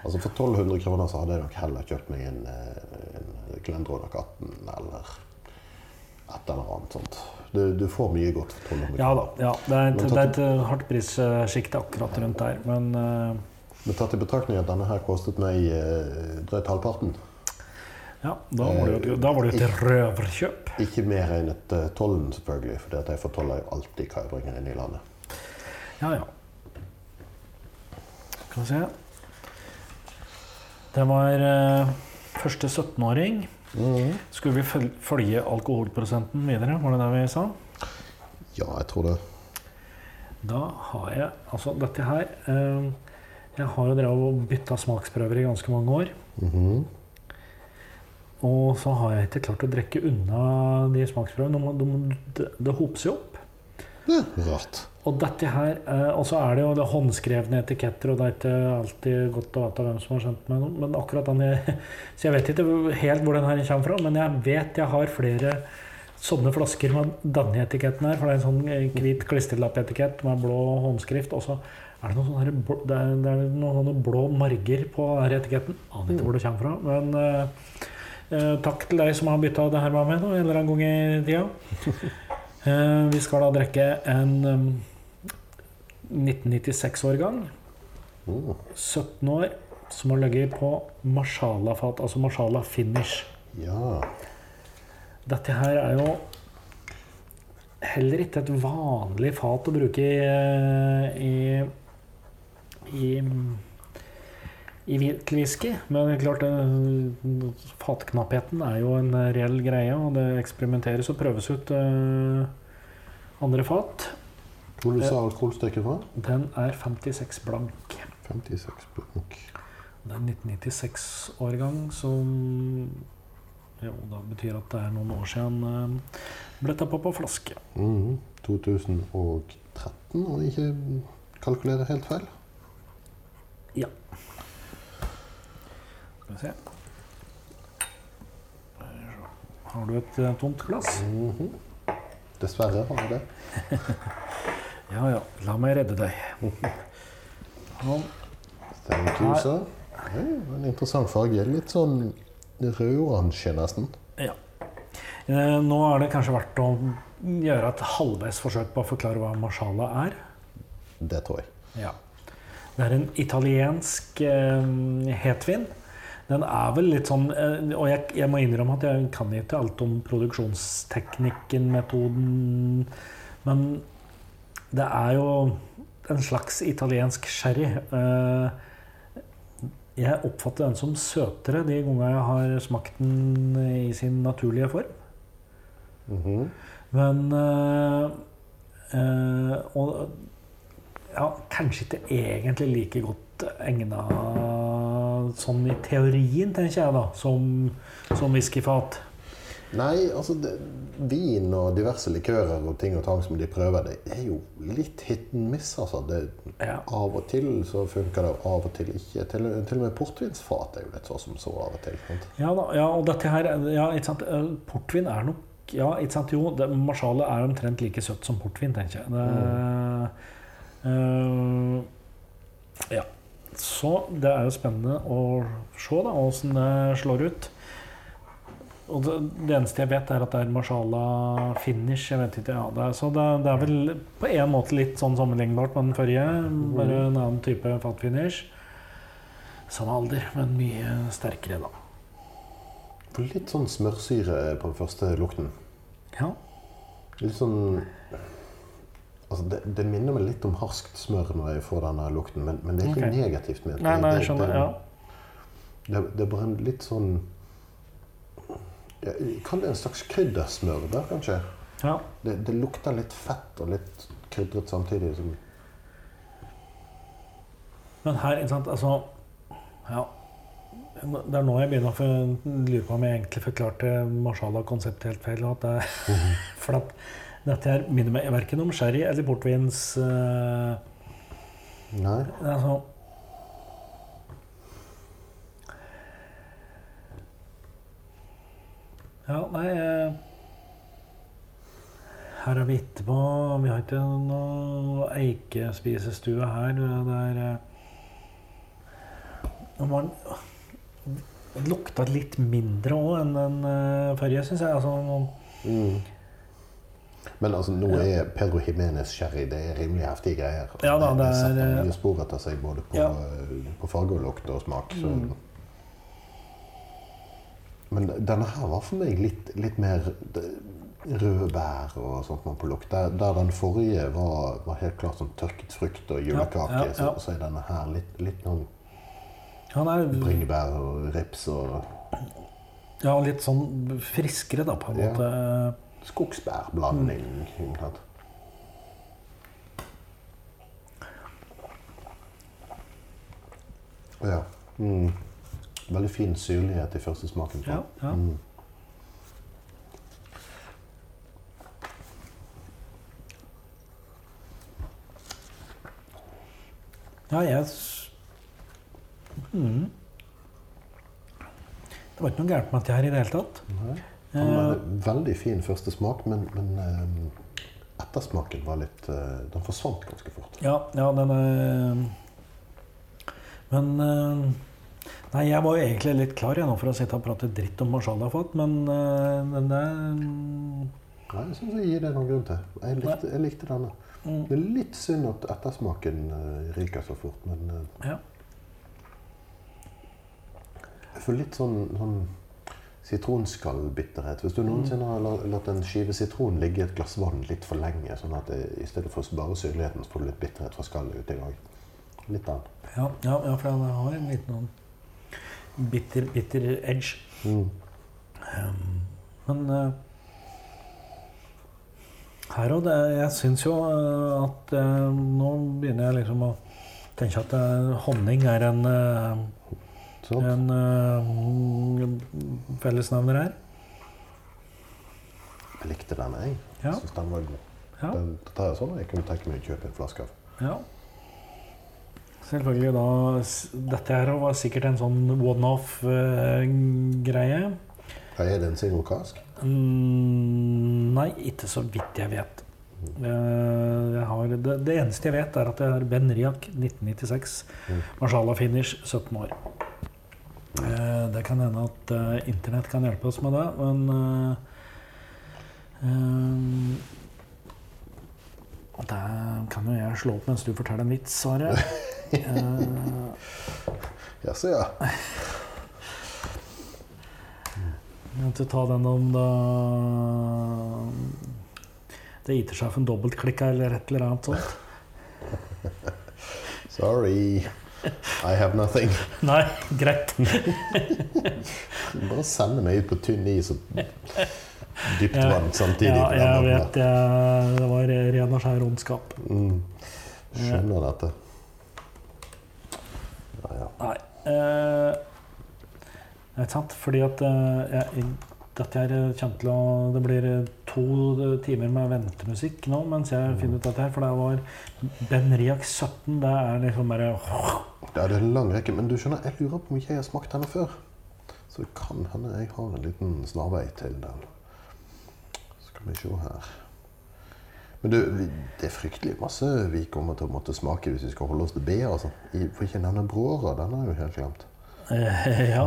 [0.00, 4.70] Altså For 1200 kroner så hadde jeg nok heller kjøpt meg en, en Glendronach 18
[4.78, 5.10] eller
[6.30, 7.18] et eller annet sånt.
[7.50, 9.24] Du, du får mye godt for 1200 Ja da.
[9.42, 13.48] Ja, det er et, det et eh, hardt prissjikte akkurat rundt der, men uh...
[13.80, 17.14] Men tatt i betraktning at denne her kostet meg eh, drøyt halvparten,
[18.22, 20.70] ja, da var det jo da var det jo et røverkjøp.
[20.84, 24.58] ikke mer enn et uh, tollen selvfølgelig, for jeg fortoller jo alltid hva jeg bringer
[24.60, 25.00] inn i landet.
[26.02, 26.26] Ja, ja.
[28.50, 28.82] Skal vi se.
[30.94, 31.90] Det var uh,
[32.42, 33.42] første 17-åring.
[34.34, 36.80] Skulle vi følge alkoholprosenten videre?
[36.82, 37.44] Var det det vi sa?
[38.58, 39.18] Ja, jeg tror det.
[40.42, 42.86] Da har jeg Altså, dette her eh,
[43.58, 46.10] Jeg har jo drevet og bytta smaksprøver i ganske mange år.
[46.42, 46.80] Mhm.
[48.46, 50.44] Og så har jeg ikke klart å drikke unna
[50.94, 51.74] de smaksprøvene.
[51.76, 51.88] De,
[52.38, 53.36] de, det, hoper seg opp.
[54.08, 54.86] Ja, rart.
[55.08, 58.34] Og dette her, eh, og så er det jo det håndskrevne etiketter, og det er
[58.34, 60.72] ikke alltid godt å vite hvem som har sendt meg noe.
[60.84, 61.76] Men akkurat den jeg,
[62.16, 65.14] Så jeg vet ikke helt hvor den her kommer fra, men jeg vet jeg har
[65.14, 65.54] flere
[66.20, 68.18] sånne flasker med denne etiketten her.
[68.20, 70.58] For det er en sånn eh, hvit klistrelappetikett med blå
[70.88, 71.36] håndskrift.
[71.36, 71.60] Og så
[72.00, 75.40] er det noen sånne, blå, det er, det er noen sånne blå marger på denne
[75.40, 75.80] etiketten.
[75.92, 76.76] Aner ikke hvor det kommer fra.
[76.88, 77.88] Men eh,
[78.30, 81.22] takk til deg som har bytta det her med meg en eller annen gang i
[81.26, 81.46] tida.
[82.60, 84.64] Eh, vi skal da drikke en um,
[86.12, 87.38] 1996-årgang.
[88.26, 88.54] Mm.
[88.74, 89.48] 17 år.
[89.90, 93.24] som har ligget på Marshala-fat, altså Marshala finish.
[93.58, 94.00] Ja.
[95.26, 96.12] Dette her er jo
[97.82, 101.32] heller ikke et vanlig fat å bruke i, i,
[102.94, 103.10] i,
[104.90, 104.98] i
[105.30, 105.74] whisky.
[105.88, 111.70] Men klart, det- fatknappheten er jo en reell greie, og det eksperimenteres og prøves ut
[111.70, 112.46] uh,
[113.42, 114.08] andre fat.
[114.82, 115.98] Hvor du sa alkoholstyrke fra?
[116.16, 117.96] Den er 56 blank.
[118.28, 119.36] 56 blank.
[120.00, 122.88] Det er 1996-årgang, som
[123.84, 126.20] jo, da betyr at det er noen år siden uh,
[126.64, 127.54] ble tappa på flaske.
[127.76, 128.18] Mhm.
[128.46, 131.02] 2013, om jeg ikke
[131.44, 132.24] kalkulerer helt feil.
[136.30, 136.52] Skal vi se.
[139.64, 141.02] Har du et uh, tomt glass?
[141.02, 141.50] Mhm.
[142.40, 143.20] Dessverre har jeg det.
[144.90, 146.16] Ja ja, la meg redde deg.
[147.78, 148.00] Sånn.
[148.90, 149.60] Ja,
[150.18, 151.44] en interessant farge.
[151.46, 152.08] Litt sånn
[152.58, 153.86] rød-oransje, nesten.
[154.18, 154.34] Ja.
[155.30, 156.72] Eh, Nå er det kanskje verdt å
[157.22, 160.18] gjøre et halvveis forsøk på å forklare hva marsala er.
[160.98, 161.52] Det tror jeg.
[161.84, 161.94] Ja.
[162.74, 165.70] Det er en italiensk eh, hetvin.
[166.30, 169.58] Den er vel litt sånn eh, Og jeg, jeg må innrømme at jeg kan ikke
[169.58, 172.86] alt om produksjonsteknikken, metoden
[173.48, 173.64] Men
[174.70, 175.26] det er jo
[176.10, 177.66] en slags italiensk sherry.
[177.66, 178.50] Eh,
[180.00, 184.96] jeg oppfatter den som søtere de gangene jeg har smakt den i sin naturlige form.
[186.10, 186.50] Mhm.
[186.90, 188.10] Men øh,
[188.94, 190.10] øh, Og
[191.14, 193.29] ja, kanskje ikke egentlig like godt
[193.60, 194.04] egna
[195.38, 197.70] sånn i teorien, tenker jeg, da, som,
[198.18, 198.98] som whiskyfat.
[199.78, 200.56] Nei, altså det,
[201.10, 204.40] Vin og diverse likører og ting og tang som de prøver, det er jo
[204.74, 205.70] litt hit and miss.
[205.78, 206.02] altså.
[206.08, 206.18] Det,
[206.60, 206.80] Ja.
[206.92, 209.24] Av og til så funker det, av og til ikke.
[209.30, 211.96] Til, til og med portvinsfat er jo litt så som så av og til.
[212.08, 212.26] sant?
[212.42, 214.22] Ja, da, ja, og dette her Ja, ikke sant.
[214.26, 215.36] øh, Portvin er nok
[215.72, 216.32] Ja, ikke sant.
[216.34, 219.06] Jo, det, marsale er omtrent like søtt som portvin, tenker jeg.
[219.14, 219.24] Det,
[220.90, 221.82] øh,
[222.90, 223.04] ja.
[223.58, 225.20] Så det er jo spennende å
[225.78, 227.48] se da, åssen det slår ut.
[228.90, 231.02] Og det, det eneste jeg vet, er at det er Marshala
[231.62, 232.08] finish.
[232.10, 233.92] Jeg vet ikke, ja, det er, så det, det er vel
[234.22, 236.24] på en måte litt sånn sammenlignbart med den forrige.
[236.78, 238.42] Bare en annen type fat finish.
[239.70, 241.70] Samme alder, men mye sterkere, da.
[243.20, 245.50] Litt sånn smørsyre på den første lukten.
[246.16, 246.32] Ja.
[247.20, 247.82] Litt sånn
[249.30, 252.56] Altså, det, det minner meg litt om harskt smør når jeg får denne lukten, men,
[252.66, 253.20] men det er ikke okay.
[253.20, 253.82] negativt ment.
[253.84, 254.46] Nei, nei, Det- jeg skjønner.
[254.46, 254.70] det, Ja.
[255.90, 257.06] Det, det er bare en litt sånn
[259.02, 259.12] ja,
[259.46, 261.38] Kall det en slags kryddersmør der, kanskje.
[261.82, 261.94] ja.
[262.22, 265.14] Det, det lukter litt fett og litt krydret samtidig.
[265.16, 265.30] Som,
[268.04, 268.92] Men her, ikke sant, altså
[269.90, 270.04] Ja.
[271.00, 272.08] Det er nå jeg begynner å
[272.44, 273.90] lure på om jeg egentlig forklarte
[274.26, 275.44] Marshala-konseptet helt feil.
[275.48, 276.16] og At det,
[276.62, 276.92] for at
[277.46, 280.74] dette her minner meg verken om sherry eller portvins uh,
[281.96, 282.20] nei.
[282.44, 282.80] altså,
[289.30, 290.12] Ja, nei eh,
[292.44, 293.16] Her er vi etterpå
[293.62, 296.72] Vi har ikke noe eikespisestue her.
[296.78, 297.58] Det er eh,
[299.90, 300.10] man,
[301.54, 304.72] Det lukta litt mindre òg enn den eh, forrige, syns jeg.
[304.80, 305.28] Altså,
[305.60, 305.98] Mm.
[307.40, 310.68] Men altså, nå er Pedro Jimenez sherry det er rimelig heftige greier.
[310.82, 313.10] Ja da, det er- setter mye spor etter seg både på, Ja.
[313.10, 314.92] eh, på farge og lukt og smak.
[315.00, 315.06] Så.
[315.06, 315.32] Mm.
[317.90, 320.04] Men denne her var for meg litt, litt mer
[321.10, 322.90] røde bær og sånt man på lukt.
[322.92, 326.92] Der, der den forrige var, var helt klart sånn tørket frukt og julekake, Ja, ja,
[326.92, 327.14] ja.
[327.16, 328.66] Så, så er denne her litt, litt noen
[329.74, 331.84] er bringebær og rips og
[333.02, 335.28] ja, litt sånn friskere, da, på en måte.
[336.04, 337.48] Skogsbærblanding.
[337.58, 337.76] Mm.
[344.22, 344.42] Ja.
[344.78, 345.12] Mm.
[345.90, 347.64] Veldig fin syrlighet i første smaken.
[347.66, 348.14] Ja, ja.
[348.14, 348.38] Mm.
[357.30, 357.66] Ja, jeg
[359.52, 359.90] mm.
[362.20, 363.60] Det var ikke noe gærent med dette her i det hele tatt.
[363.80, 364.00] Nei.
[364.32, 364.76] Eh, Han var
[365.06, 370.58] veldig fin første smak, men, men eh, ettersmaken var litt eh, Den forsvant ganske fort.
[370.62, 372.02] Ja, ja, den er
[373.70, 374.44] Men eh,
[375.32, 377.78] Nei, jeg var jo egentlig litt klar jeg nå for å sitte og prate dritt
[377.84, 379.92] om marshalafat, men eh, den der
[381.30, 382.58] Nei, jeg syns jeg gir det noen grunn til.
[382.82, 383.90] Jeg likte, jeg likte denne.
[384.24, 388.16] mm, Det er litt synd at ettersmaken eh, ryker så fort, men eh, Ja.
[391.14, 392.16] Jeg får litt sånn, sånn
[393.10, 394.44] sitronskallbitterhet.
[394.44, 397.80] Hvis du noensinne har latt en skive sitron ligge i et glass vann litt for
[397.80, 400.86] lenge, sånn at det, i stedet for bare syrligheten, så får du litt bitterhet fra
[400.86, 401.54] skallet ute i dag.
[402.30, 402.62] Litt den.
[402.94, 404.70] Ja, ja, ja, for den har en liten sånn
[405.90, 407.16] bitter, bitter edge.
[407.44, 407.70] Mm.
[408.50, 409.00] Um,
[409.46, 409.90] men uh,
[412.56, 415.50] her og der jeg syns jo eh, at uh, Nå
[415.80, 416.50] begynner jeg liksom å
[417.18, 418.82] tenke at uh, honning er en.
[420.38, 422.08] En uh,
[422.82, 423.52] fellesnevner her.
[425.80, 426.52] Jeg likte den, jeg.
[426.84, 426.92] Ja.
[427.00, 427.62] Syns den var god.
[428.00, 428.10] Ja.
[428.14, 430.30] Den, dette er sånn jeg kunne tenke meg å kjøpe en flaske av.
[430.62, 430.76] ja.
[432.50, 433.02] Selvfølgelig da
[433.92, 437.60] Dette her var sikkert en sånn one-off-greie.
[438.34, 439.18] Hva er det en single?
[439.62, 442.54] Mm, nei, ikke så vidt jeg vet.
[443.20, 447.54] Eh, Jeg har, det, det eneste jeg vet, er at det er Ben Riak 1996.
[447.92, 448.00] Mm.
[448.20, 449.50] Marshala Finish 17 år.
[450.78, 454.52] Eh, Det kan hende at eh, internett kan hjelpe oss med det, men eh,
[456.06, 456.58] eh,
[459.00, 459.22] Det
[459.72, 461.70] kan jo jeg slå opp mens du forteller en vits, Are.
[462.30, 462.80] Eh,
[464.44, 464.84] Jaså, ja.
[467.74, 469.46] Kan måtte ta den om da
[472.46, 474.68] Det IT-sjefen dobbeltklikka eller et eller annet sånt.
[477.00, 477.66] Sorry.
[478.44, 479.10] I have nothing.
[479.50, 479.60] Nei,
[480.00, 480.34] greit.
[482.14, 484.00] Bare sende meg ut på tynn is og
[485.20, 486.16] dypt vann samtidig.
[486.16, 489.34] Ja, jeg vet jeg, det var ren og skjær ondskap.
[489.46, 489.80] Mm.
[490.56, 491.32] Skjønner dette.
[493.60, 493.90] Ja, ja.
[494.00, 494.16] Nei.
[494.50, 495.12] Eh,
[496.60, 496.96] ikke sant?
[496.96, 498.24] Fordi at eh, jeg,
[498.80, 499.78] dette her kommer til å
[500.16, 500.48] Det blir
[500.90, 501.04] to
[501.64, 504.10] timer med ventemusikk nå mens jeg finner ut dette her.
[504.14, 504.60] For det var
[505.30, 506.40] Ben Riak 17.
[506.42, 507.30] Det er liksom bare
[508.10, 510.26] det er en lang rekke, men du skjønner, jeg lurer på om ikke jeg har
[510.26, 510.90] smakt denne før.
[511.70, 514.40] Så det kan hende jeg har en liten snarvei til den.
[515.86, 516.70] Skal vi se her.
[518.02, 518.18] Men du,
[518.80, 521.74] det er fryktelig masse vi kommer til å måtte smake hvis vi skal holde oss
[521.76, 521.98] til B.
[522.08, 522.32] altså.
[522.74, 524.66] For ikke nevne Bråra, den er jo helt glemt.
[525.12, 525.86] eh, Ja.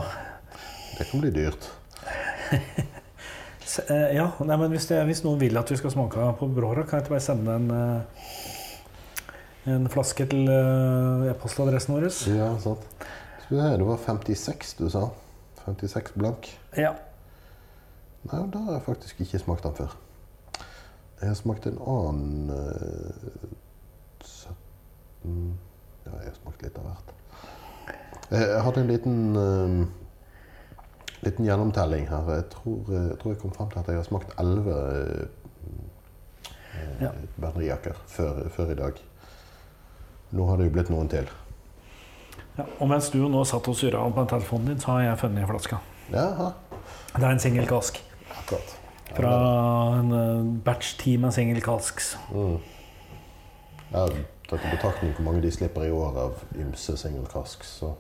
[0.94, 1.72] Det kan bli dyrt.
[3.90, 6.84] Eh, ja, nei, men hvis, det, hvis noen vil at vi skal smake på Brora,
[6.86, 8.44] kan jeg ikke bare sende en, eh,
[9.74, 12.06] en flaske til eh, e-postadressen vår?
[12.30, 12.86] Ja, sant.
[13.48, 15.08] Vi se, det var 56 du sa.
[15.64, 16.52] 56 blank.
[16.78, 16.92] Ja.
[18.30, 19.98] Nei, da har jeg faktisk ikke smakt den før.
[21.22, 23.44] Jeg har smakt en annen uh,
[24.22, 25.60] 17
[26.04, 27.14] Ja, jeg har smakt litt av hvert.
[28.30, 29.76] Jeg jeg hadde en liten eh,
[31.26, 32.30] liten gjennomtelling her.
[32.36, 35.26] Jeg tror, eh, jeg tror jeg kom frem til at jeg har smakt 11 eh,
[37.02, 37.10] Ja.
[37.40, 39.00] bernerijakker før, før i dag.
[40.32, 41.28] Nå har det jo blitt noen til.
[42.58, 42.64] ja.
[42.80, 45.78] Og mens du nå satt og surra på telefonen din, så har jeg funnet flaska.
[46.12, 46.52] Jaha.
[47.16, 48.00] Det er en singel kask
[48.40, 48.76] Akkurat.
[49.16, 49.34] fra
[50.00, 52.18] en eh, batch-team med singel kasks.
[52.34, 52.58] Mm.
[53.94, 54.10] har
[54.50, 57.94] tatt i betraktning hvor mange de slipper i år av ymse single casks, så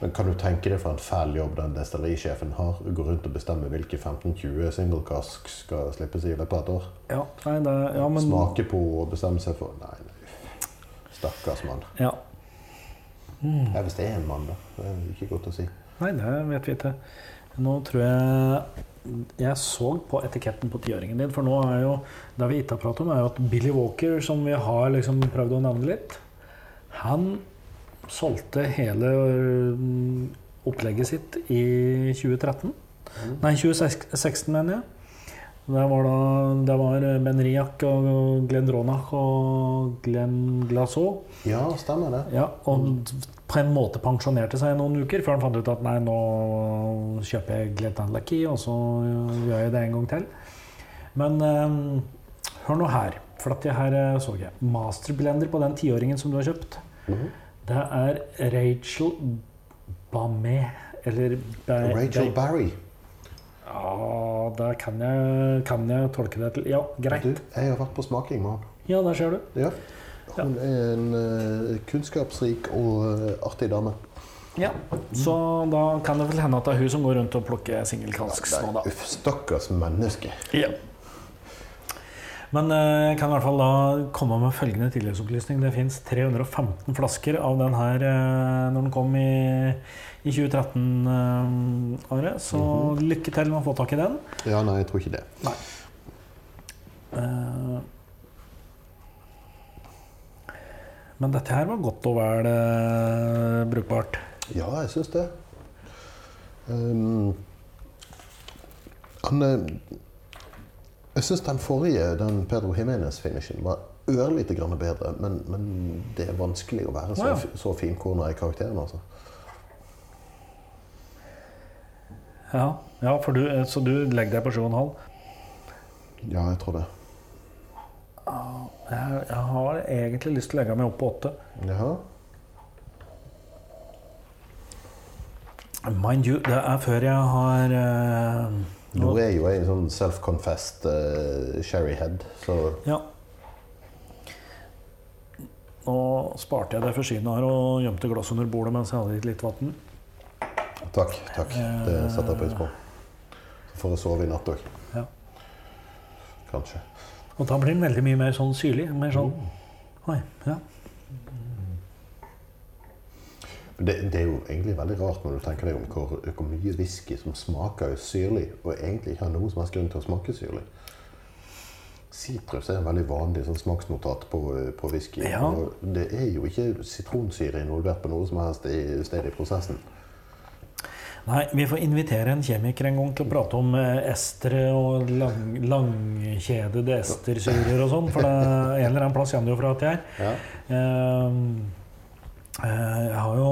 [0.00, 2.80] Men kan du tenke deg for en fæl jobb den destillerisjefen har?
[2.82, 6.88] Gå rundt og bestemme hvilke 15-20 single casks skal slippes i løpet av et år?
[7.12, 10.32] Ja, nei, det, ja, men Smake på og bestemme seg for Nei, nei.
[11.14, 11.84] Stakkars mann.
[12.00, 12.10] Ja.
[13.40, 13.70] Mm.
[13.74, 14.58] Ja, hvis det er en mann, da.
[14.76, 15.68] Det er ikke godt å si.
[16.00, 16.92] Nei, det vet vi ikke.
[17.64, 18.84] Nå tror jeg
[19.38, 21.90] Jeg så på etiketten på tiåringen din, for nå er jo
[22.34, 25.20] Det vi ikke har pratet om, er jo at Billy Walker, som vi har liksom
[25.30, 26.16] prøvd å nevne litt,
[27.04, 27.36] han
[28.12, 29.10] solgte hele
[30.64, 31.62] opplegget sitt i
[32.16, 32.72] 2013.
[33.42, 34.82] Nei, 2016, mener jeg.
[35.64, 36.16] Det var, da,
[36.68, 38.08] det var Ben Riak og
[38.50, 41.22] Glenn Ronach og Glenn Glassau.
[41.48, 42.20] Ja, stemmer det.
[42.36, 43.14] Ja, og
[43.48, 46.16] på en måte pensjonerte seg noen uker før han fant ut at nei, nå
[47.24, 48.74] kjøper jeg Glenn Lucky, og så
[49.46, 50.26] gjør jeg det en gang til.
[51.20, 51.78] Men eh,
[52.66, 54.52] hør nå her, for at det her så jeg.
[54.60, 57.26] Masterblender på den tiåringen som du har kjøpt, Mhm.
[57.68, 58.22] Det er
[58.54, 59.12] Rachel
[60.12, 60.58] Bamé.
[61.04, 61.36] Eller
[61.66, 62.70] ba Rachel ba Barry.
[63.66, 66.68] Ja, det kan jeg, kan jeg tolke det til.
[66.70, 67.24] Ja, greit.
[67.24, 68.72] Du, jeg har vært på smaking med han.
[68.88, 69.38] Ja, der ser du.
[69.58, 69.70] Ja.
[70.34, 73.94] Hun er en uh, kunnskapsrik og uh, artig dame.
[74.58, 74.70] Ja,
[75.12, 75.34] Så
[75.66, 78.52] da kan det vel hende at det er hun som går rundt og plukker singelkalsks
[78.62, 78.84] nå, da.
[78.86, 80.30] Uff, stakkars menneske.
[80.54, 80.68] Ja.
[82.54, 83.70] Men eh, jeg kan i hvert fall da
[84.14, 85.56] komme med følgende tilleggsopplysning.
[85.64, 89.72] Det fins 315 flasker av den her eh, når den kom i,
[90.22, 92.38] i 2013-året.
[92.44, 92.60] Så
[93.02, 94.14] lykke til med å få tak i den.
[94.46, 95.24] Ja, nei, jeg tror ikke det.
[95.46, 95.56] Nei.
[101.24, 104.18] Men dette her var godt og vel eh, brukbart.
[104.52, 105.24] Ja, jeg syns det.
[106.68, 107.32] Um,
[109.24, 109.62] han eh,
[111.14, 115.14] Jeg syns den forrige, den Pedro Jimenez-finishen, var ørlite grann bedre.
[115.20, 115.68] Men, men
[116.16, 118.98] det er vanskelig å være så, Ja, så finkorna i karakteren, altså.
[122.54, 122.66] Ja,
[123.02, 124.90] ja for du, eh, så du legger deg på 7,5?
[126.32, 126.84] Ja, jeg tror det.
[128.90, 131.32] Jeg, jeg har egentlig lyst til å legge meg opp på 8.
[131.68, 131.94] Jaha.
[135.84, 138.54] Mind you, det er før jeg har eh,
[138.94, 143.00] Nå er jo en sånn self-confessed uh, sherryhead, så Ja.
[145.84, 145.96] Nå
[146.40, 149.42] sparte jeg det for synet her og gjemte glasset under bordet mens jeg hadde litt
[149.44, 149.74] vann.
[150.94, 151.12] takk.
[151.34, 151.50] takk.
[151.84, 152.68] Det setter jeg pris på.
[153.72, 154.64] Så får jeg sove i natt òg.
[154.94, 155.04] Ja.
[156.52, 156.80] Kanskje.
[157.36, 158.88] Og da blir den veldig mye mer sånn syrlig.
[158.94, 159.34] Mer sånn
[160.04, 160.58] Oi, ja.
[163.63, 166.46] Men det, det er jo egentlig veldig rart når du tenker deg om hvor, hvor
[166.46, 170.04] mye whisky som smaker syrlig, og egentlig ikke har noen som helst grunn til å
[170.04, 170.62] smake syrlig.
[172.14, 174.40] Sitrus er en veldig vanlig sånn smaksnotat på,
[174.78, 175.24] på whisky.
[175.26, 175.48] Ja.
[175.82, 179.82] Det er jo ikke sitronsyre involvert på noe som helst i, stedet i prosessen.
[181.24, 185.08] Nei, vi får invitere en kjemiker en gang til å prate om eh, estere og
[185.08, 188.10] lang, langkjedede estersyrer og sånn.
[188.12, 188.34] For det,
[188.84, 190.28] en eller annen plass det jo fra at jeg er.
[190.28, 190.34] Ja.
[190.76, 191.82] Eh,
[192.62, 193.50] jeg har jo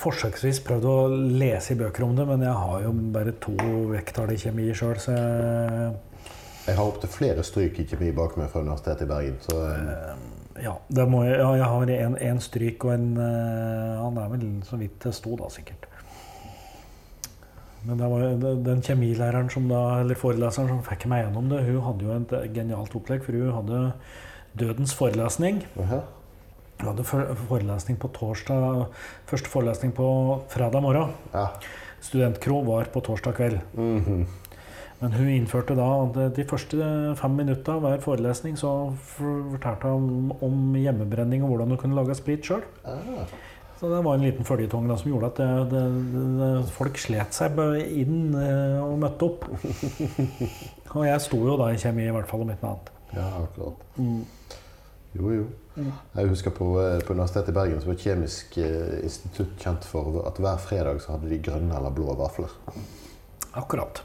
[0.00, 3.56] forsøksvis prøvd å lese i bøker om det, men jeg har jo bare to
[3.90, 5.90] vekttall i kjemi sjøl, så jeg,
[6.68, 9.38] Jeg har opptil flere stryk i kjemi bak meg fra Universitetet i Bergen.
[9.42, 14.20] Så eh, ja, det må jeg, ja, jeg har en, en stryk og en Han
[14.20, 15.88] ja, er vel så vidt det sto, da, sikkert.
[17.88, 18.00] Men
[18.64, 22.34] den kjemilæreren som da, eller foreleseren som fikk meg gjennom det, hun hadde jo et
[22.54, 23.82] genialt opplegg, for hun hadde
[24.60, 25.62] dødens forelesning.
[25.80, 26.02] jaha.
[26.80, 28.86] Hun hadde forelesning på torsdag,
[29.28, 30.08] første forelesning på
[30.52, 31.14] fredag morgen.
[31.34, 31.48] ja.
[32.00, 33.58] Studentkro var på torsdag kveld.
[33.76, 34.26] Mhm.
[35.00, 36.76] Men hun innførte da at de første
[37.16, 42.44] fem minutta hver forelesning så fortalte hun om, hjemmebrenning og hvordan hun kunne lage sprit
[42.44, 42.62] sjøl.
[42.84, 43.24] ah.
[43.80, 45.84] Så det var en liten føljetong da, som gjorde at det, det,
[46.40, 47.56] det, folk slet seg
[47.88, 49.46] inn eh, og møtte opp.
[50.98, 52.90] Og jeg sto jo da i kjemi, i hvert fall, om ikke noe annet.
[53.14, 53.86] Ja, akkurat.
[55.16, 55.46] Jo, jo.
[55.78, 60.24] Jeg husker på, eh, på Universitetet i Bergen så var Kjemisk eh, institutt kjent for
[60.26, 62.50] at hver fredag så hadde de grønne eller blå vafler.
[63.56, 64.02] Akkurat.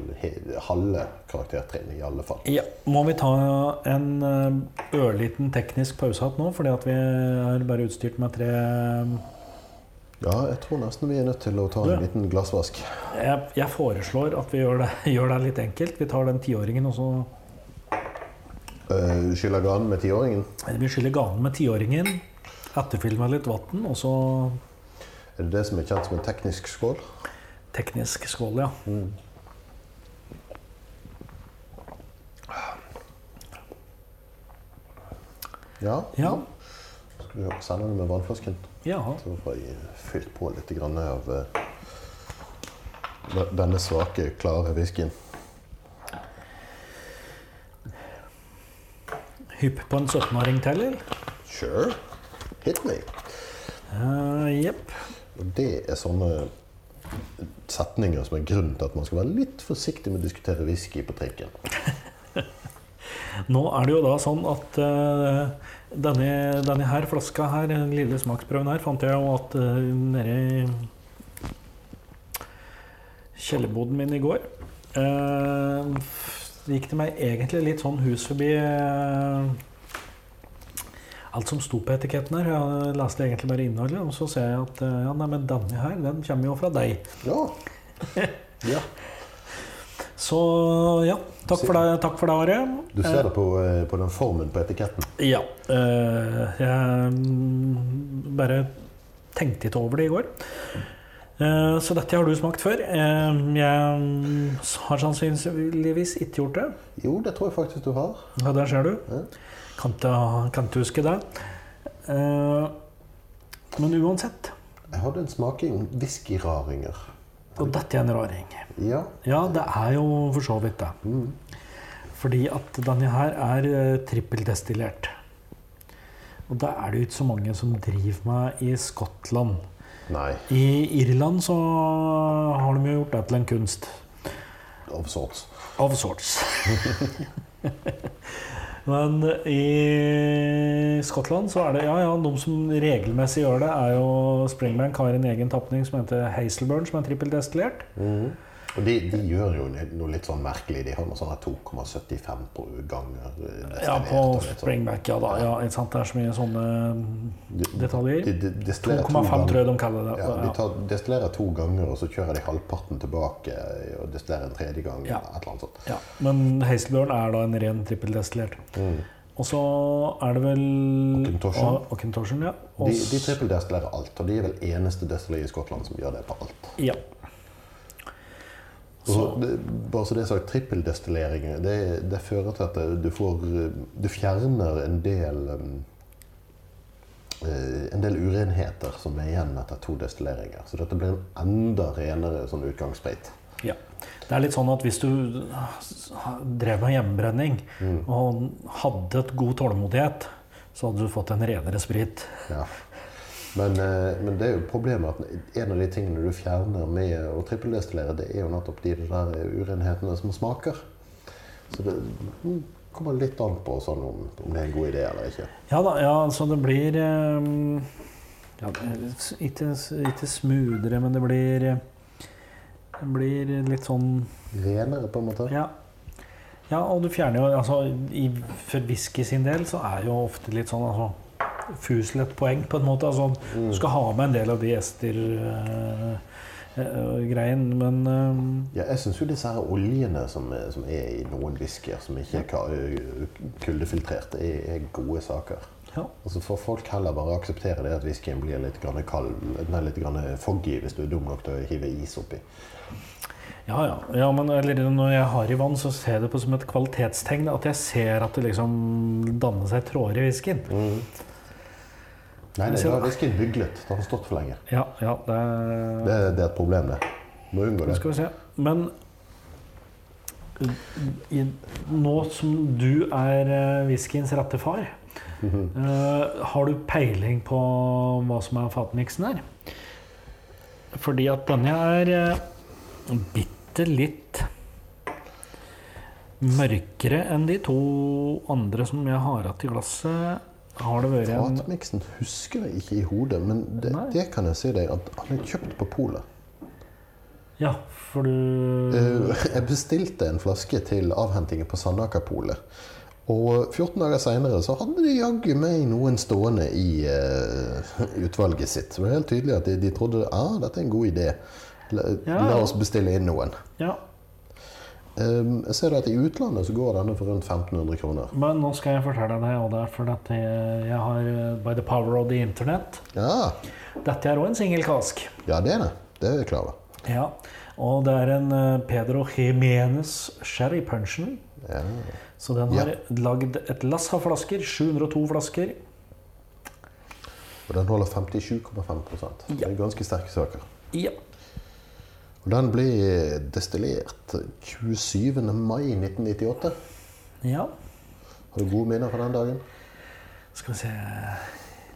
[0.69, 2.41] halve karaktertrinnet, i alle fall.
[2.47, 2.63] ja.
[2.89, 3.33] Må vi ta
[3.89, 4.53] en eh,
[4.99, 8.51] ørliten teknisk pause nå, fordi at vi er bare utstyrt med tre
[10.25, 11.95] Ja, jeg tror nesten vi er nødt til å ta Ja.
[11.97, 12.81] en liten glassvask.
[13.17, 16.01] Jeg, jeg foreslår at vi gjør det, gjør det litt enkelt.
[16.01, 17.09] Vi tar den tiåringen, og så
[18.89, 20.47] Uh, Skyller ganen med tiåringen.
[20.81, 22.07] Vi skyller ganen med tiåringen.
[22.73, 24.13] Etterfyller med litt vann, og så
[25.37, 26.97] Er det det som er kjent som en teknisk skål?
[27.77, 28.71] teknisk skål, ja.
[35.81, 36.05] Ja.
[36.17, 36.39] Ja.
[37.29, 38.57] Skal vi sende den med vannflasken?
[38.89, 39.01] Ja.
[39.23, 39.77] Så får jeg
[40.09, 41.63] fylt på litt grann av eh,
[43.53, 45.11] denne svake, klare whiskyen.
[49.59, 51.01] Hypp på en 17-åring til, eller?
[51.51, 51.91] Sure.
[52.65, 53.01] Hit me.
[53.93, 54.95] Eh, Jepp.
[55.39, 56.49] Og det er sånne
[57.71, 61.03] setninger som er grunnen til at man skal være litt forsiktig med å diskutere whisky
[61.07, 61.51] på trikken.
[63.49, 65.45] Nå er det jo da sånn at uh,
[65.93, 66.31] denne,
[66.67, 69.79] denne her flaska her, den lille smaksprøven her, fant jeg jo at uh,
[70.17, 70.67] nede i
[73.49, 74.43] kjellerboden min i går
[74.99, 75.87] uh,
[76.69, 78.51] gikk det meg egentlig litt sånn hus forbi
[81.39, 82.49] alt som sto på etiketten her.
[82.51, 85.95] Jeg leste egentlig bare innholdet, og så ser jeg at ja, nei, men denne her,
[86.03, 87.07] den kommer jo fra deg.
[87.29, 87.39] Ja.
[88.75, 88.81] ja.
[90.19, 90.39] Så
[91.07, 91.15] ja,
[91.47, 92.59] takk for det, takk for deg Are.
[92.91, 95.07] Du ser det på, eh, på den formen på etiketten.
[95.23, 95.45] Ja.
[95.71, 97.13] eh, jeg
[98.41, 98.63] bare
[99.39, 100.27] tenkte ikke over det i går.
[101.39, 102.83] Eh, så dette har du smakt før.
[102.83, 104.57] Eh, jeg
[104.89, 106.67] har sannsynligvis ikke gjort det.
[107.05, 108.19] Jo, det tror jeg faktisk du har.
[108.43, 108.97] Ja, der ser du.
[109.13, 109.23] Ja.
[109.79, 111.15] Kan ikke, huske det.
[112.11, 112.67] Eh,
[113.79, 114.51] men uansett
[114.91, 116.99] Jeg hadde en smaking whiskyraringer.
[117.59, 118.49] Og dette er en raring.
[118.79, 119.03] Ja.
[119.27, 120.05] Ja, det er jo
[120.35, 120.91] for så vidt det.
[122.19, 125.11] Fordi at denne her er eh, trippeldestillert.
[126.49, 129.59] Og det er det jo ikke så mange som driver med i Skottland.
[130.09, 130.65] Nei, I
[131.03, 133.91] Irland så har de jo gjort det til en kunst.
[134.91, 135.47] of sorts.
[135.79, 136.39] Of sorts.
[138.89, 144.11] Men i Skottland så er det Ja, ja, de som regelmessig gjør det, er jo
[144.49, 147.85] Springbank har en egen tapning som heter Hazelburn, som er trippeldestillert.
[147.97, 148.31] Mhm.
[148.77, 149.65] Og de, de gjør jo
[149.97, 150.85] noe litt sånn merkelig.
[150.87, 153.33] De har noe sånn 2,75 ganger.
[153.49, 154.59] eh, Ja, på sånn.
[154.61, 155.31] Springback, ja da.
[155.41, 155.91] Ja, ikke sant?
[155.95, 156.65] Det er så mye sånne
[157.81, 158.23] detaljer.
[158.29, 160.17] De, de, destillerer 2,5 tror jeg de kaller det.
[160.21, 163.57] Ja, de tar, destillerer to ganger, og så kjører de halvparten tilbake
[164.03, 165.05] og destillerer en tredje gang.
[165.09, 165.21] Ja.
[165.25, 165.79] Et eller annet sånt.
[165.89, 165.99] Ja,
[166.29, 168.59] men Hazelburn er da en ren trippeldestillert.
[169.39, 169.59] Og så
[170.27, 170.63] er det vel.
[171.39, 172.53] Og- Auchentoshan, ja.
[172.79, 172.91] Også...
[172.91, 176.25] De, de trippeldestillerer alt, og de er vel eneste destilleri i Skottland som gjør det
[176.31, 176.75] på alt.
[176.91, 176.95] ja.
[179.09, 179.53] Og så, det,
[179.93, 181.77] bare så det er sagt, trippeldestillering det,
[182.11, 183.47] det fører til at du får
[183.97, 185.75] Du fjerner en del um,
[187.47, 190.67] eh, en del urenheter som er igjen etter to destilleringer.
[190.69, 193.33] Så dette blir en enda renere sånn utgangssprit.
[193.67, 193.75] Ja.
[194.29, 195.09] Det er litt sånn at hvis du
[196.61, 197.57] drev med hjemmebrenning
[198.07, 198.45] og
[198.85, 200.29] hadde et god tålmodighet,
[200.79, 202.23] så hadde du fått en renere sprit.
[202.53, 202.63] Ja.
[203.59, 207.17] Men, eh, men det er jo problemet at en av de tingene du fjerner med
[207.33, 210.79] å trippeldestillere, det er jo nettopp de der urenhetene som smaker.
[211.75, 211.95] Så det
[212.45, 212.61] mm,
[212.95, 215.49] kommer litt an på sånn om, om det er en god idé eller ikke.
[215.73, 217.81] Ja da, ja, så det blir um,
[218.61, 218.73] ja,
[219.39, 219.73] ikke,
[220.09, 221.85] ikke smoothere, men det blir eh,
[222.99, 224.25] Det blir litt sånn
[224.59, 225.45] Renere, på en måte.
[225.55, 225.69] Ja.
[226.71, 227.77] ja, og du fjerner jo altså,
[228.11, 228.25] i,
[228.67, 231.13] For whisky sin del så er jo ofte litt sånn altså,
[231.81, 233.07] fusel et poeng, på en måte.
[233.07, 238.35] Altså, Du skal ha med en del av de ester-greien, men eh,
[238.79, 242.19] Ja, jeg syns jo disse her oljene som er, som er i noen whiskyer, som
[242.19, 243.27] ikke er kuldefiltrerte,
[243.65, 245.57] kuldefiltrert, er, er gode saker.
[245.97, 246.03] ja.
[246.25, 249.35] Altså får folk heller bare akseptere det at whiskyen blir litt grann kald,
[249.69, 252.39] nei, litt grann foggy hvis du er dum nok til å hive is oppi.
[253.69, 253.97] Ja, ja.
[254.17, 257.51] ja men når jeg har i vann, så ser jeg det på som et kvalitetstegn.
[257.53, 258.71] At jeg ser at det liksom
[259.43, 260.61] danner seg tråder i whiskyen.
[260.73, 261.01] Nei,
[262.59, 263.85] nei, det er whiskyen byglet.
[263.87, 264.59] Det har stått for lenge.
[264.73, 265.39] Ja, ja, det
[266.07, 266.99] Det, det er et problem, det.
[267.53, 267.99] Må unngå Nå det.
[268.01, 268.29] skal vi se.
[268.61, 268.89] Men
[271.31, 271.45] i,
[271.95, 274.83] nå som du er eh, whiskyens rette far,
[275.47, 277.59] eh, har du peiling på
[278.27, 279.43] hva som er fatmiksen her?
[280.99, 284.41] Fordi at denne er uh, bitte litt
[286.39, 287.79] mørkere enn de to
[288.51, 290.48] andre som jeg har hatt i glasset.
[290.79, 294.73] Har det vært en husker jeg ikke i hodet, men det, det kan jeg si
[294.77, 296.23] deg at han er kjøpt på polet.
[297.59, 297.73] Ja,
[298.13, 302.57] for du Eh, Jeg bestilte en flaske til avhentingen på Sandakerpolet.
[303.29, 308.95] Og 14 dager seinere så hadde de jaggu meg noen stående i uh, utvalget sitt.
[308.95, 311.27] Det var helt tydelig at de, de trodde ja, ah, dette er en god idé.
[311.93, 312.39] La, Ja.
[312.49, 313.53] la oss bestille inn noen.
[313.81, 313.99] Ja,
[315.19, 318.35] jeg ser at I utlandet så går denne for rundt 1500 kroner.
[318.39, 320.31] Men nå skal jeg fortelle deg, og det er fordi at
[320.89, 323.51] jeg har eh, By the power of the internet Ja,
[324.07, 325.25] Dette er òg en singelkask.
[325.49, 325.91] ja det er det.
[326.21, 326.79] Det er jeg klar over.
[327.09, 327.27] Ja.
[327.79, 331.39] Og det er en eh, Pedro Jimenez Sherry Punchen.
[331.69, 331.83] Ja.
[332.39, 334.63] Så den har lagd et lass av flasker.
[334.63, 335.73] 702 flasker.
[337.69, 340.63] Og den holder 57,5 Det er ganske sterke saker.
[340.97, 341.11] Ja.
[342.45, 342.85] Og den ble
[343.55, 345.43] destillert 27.
[345.53, 346.73] mai 1998.
[347.45, 347.67] ja.
[348.53, 349.59] Har du gode minner fra den dagen?
[350.57, 350.89] Skal vi se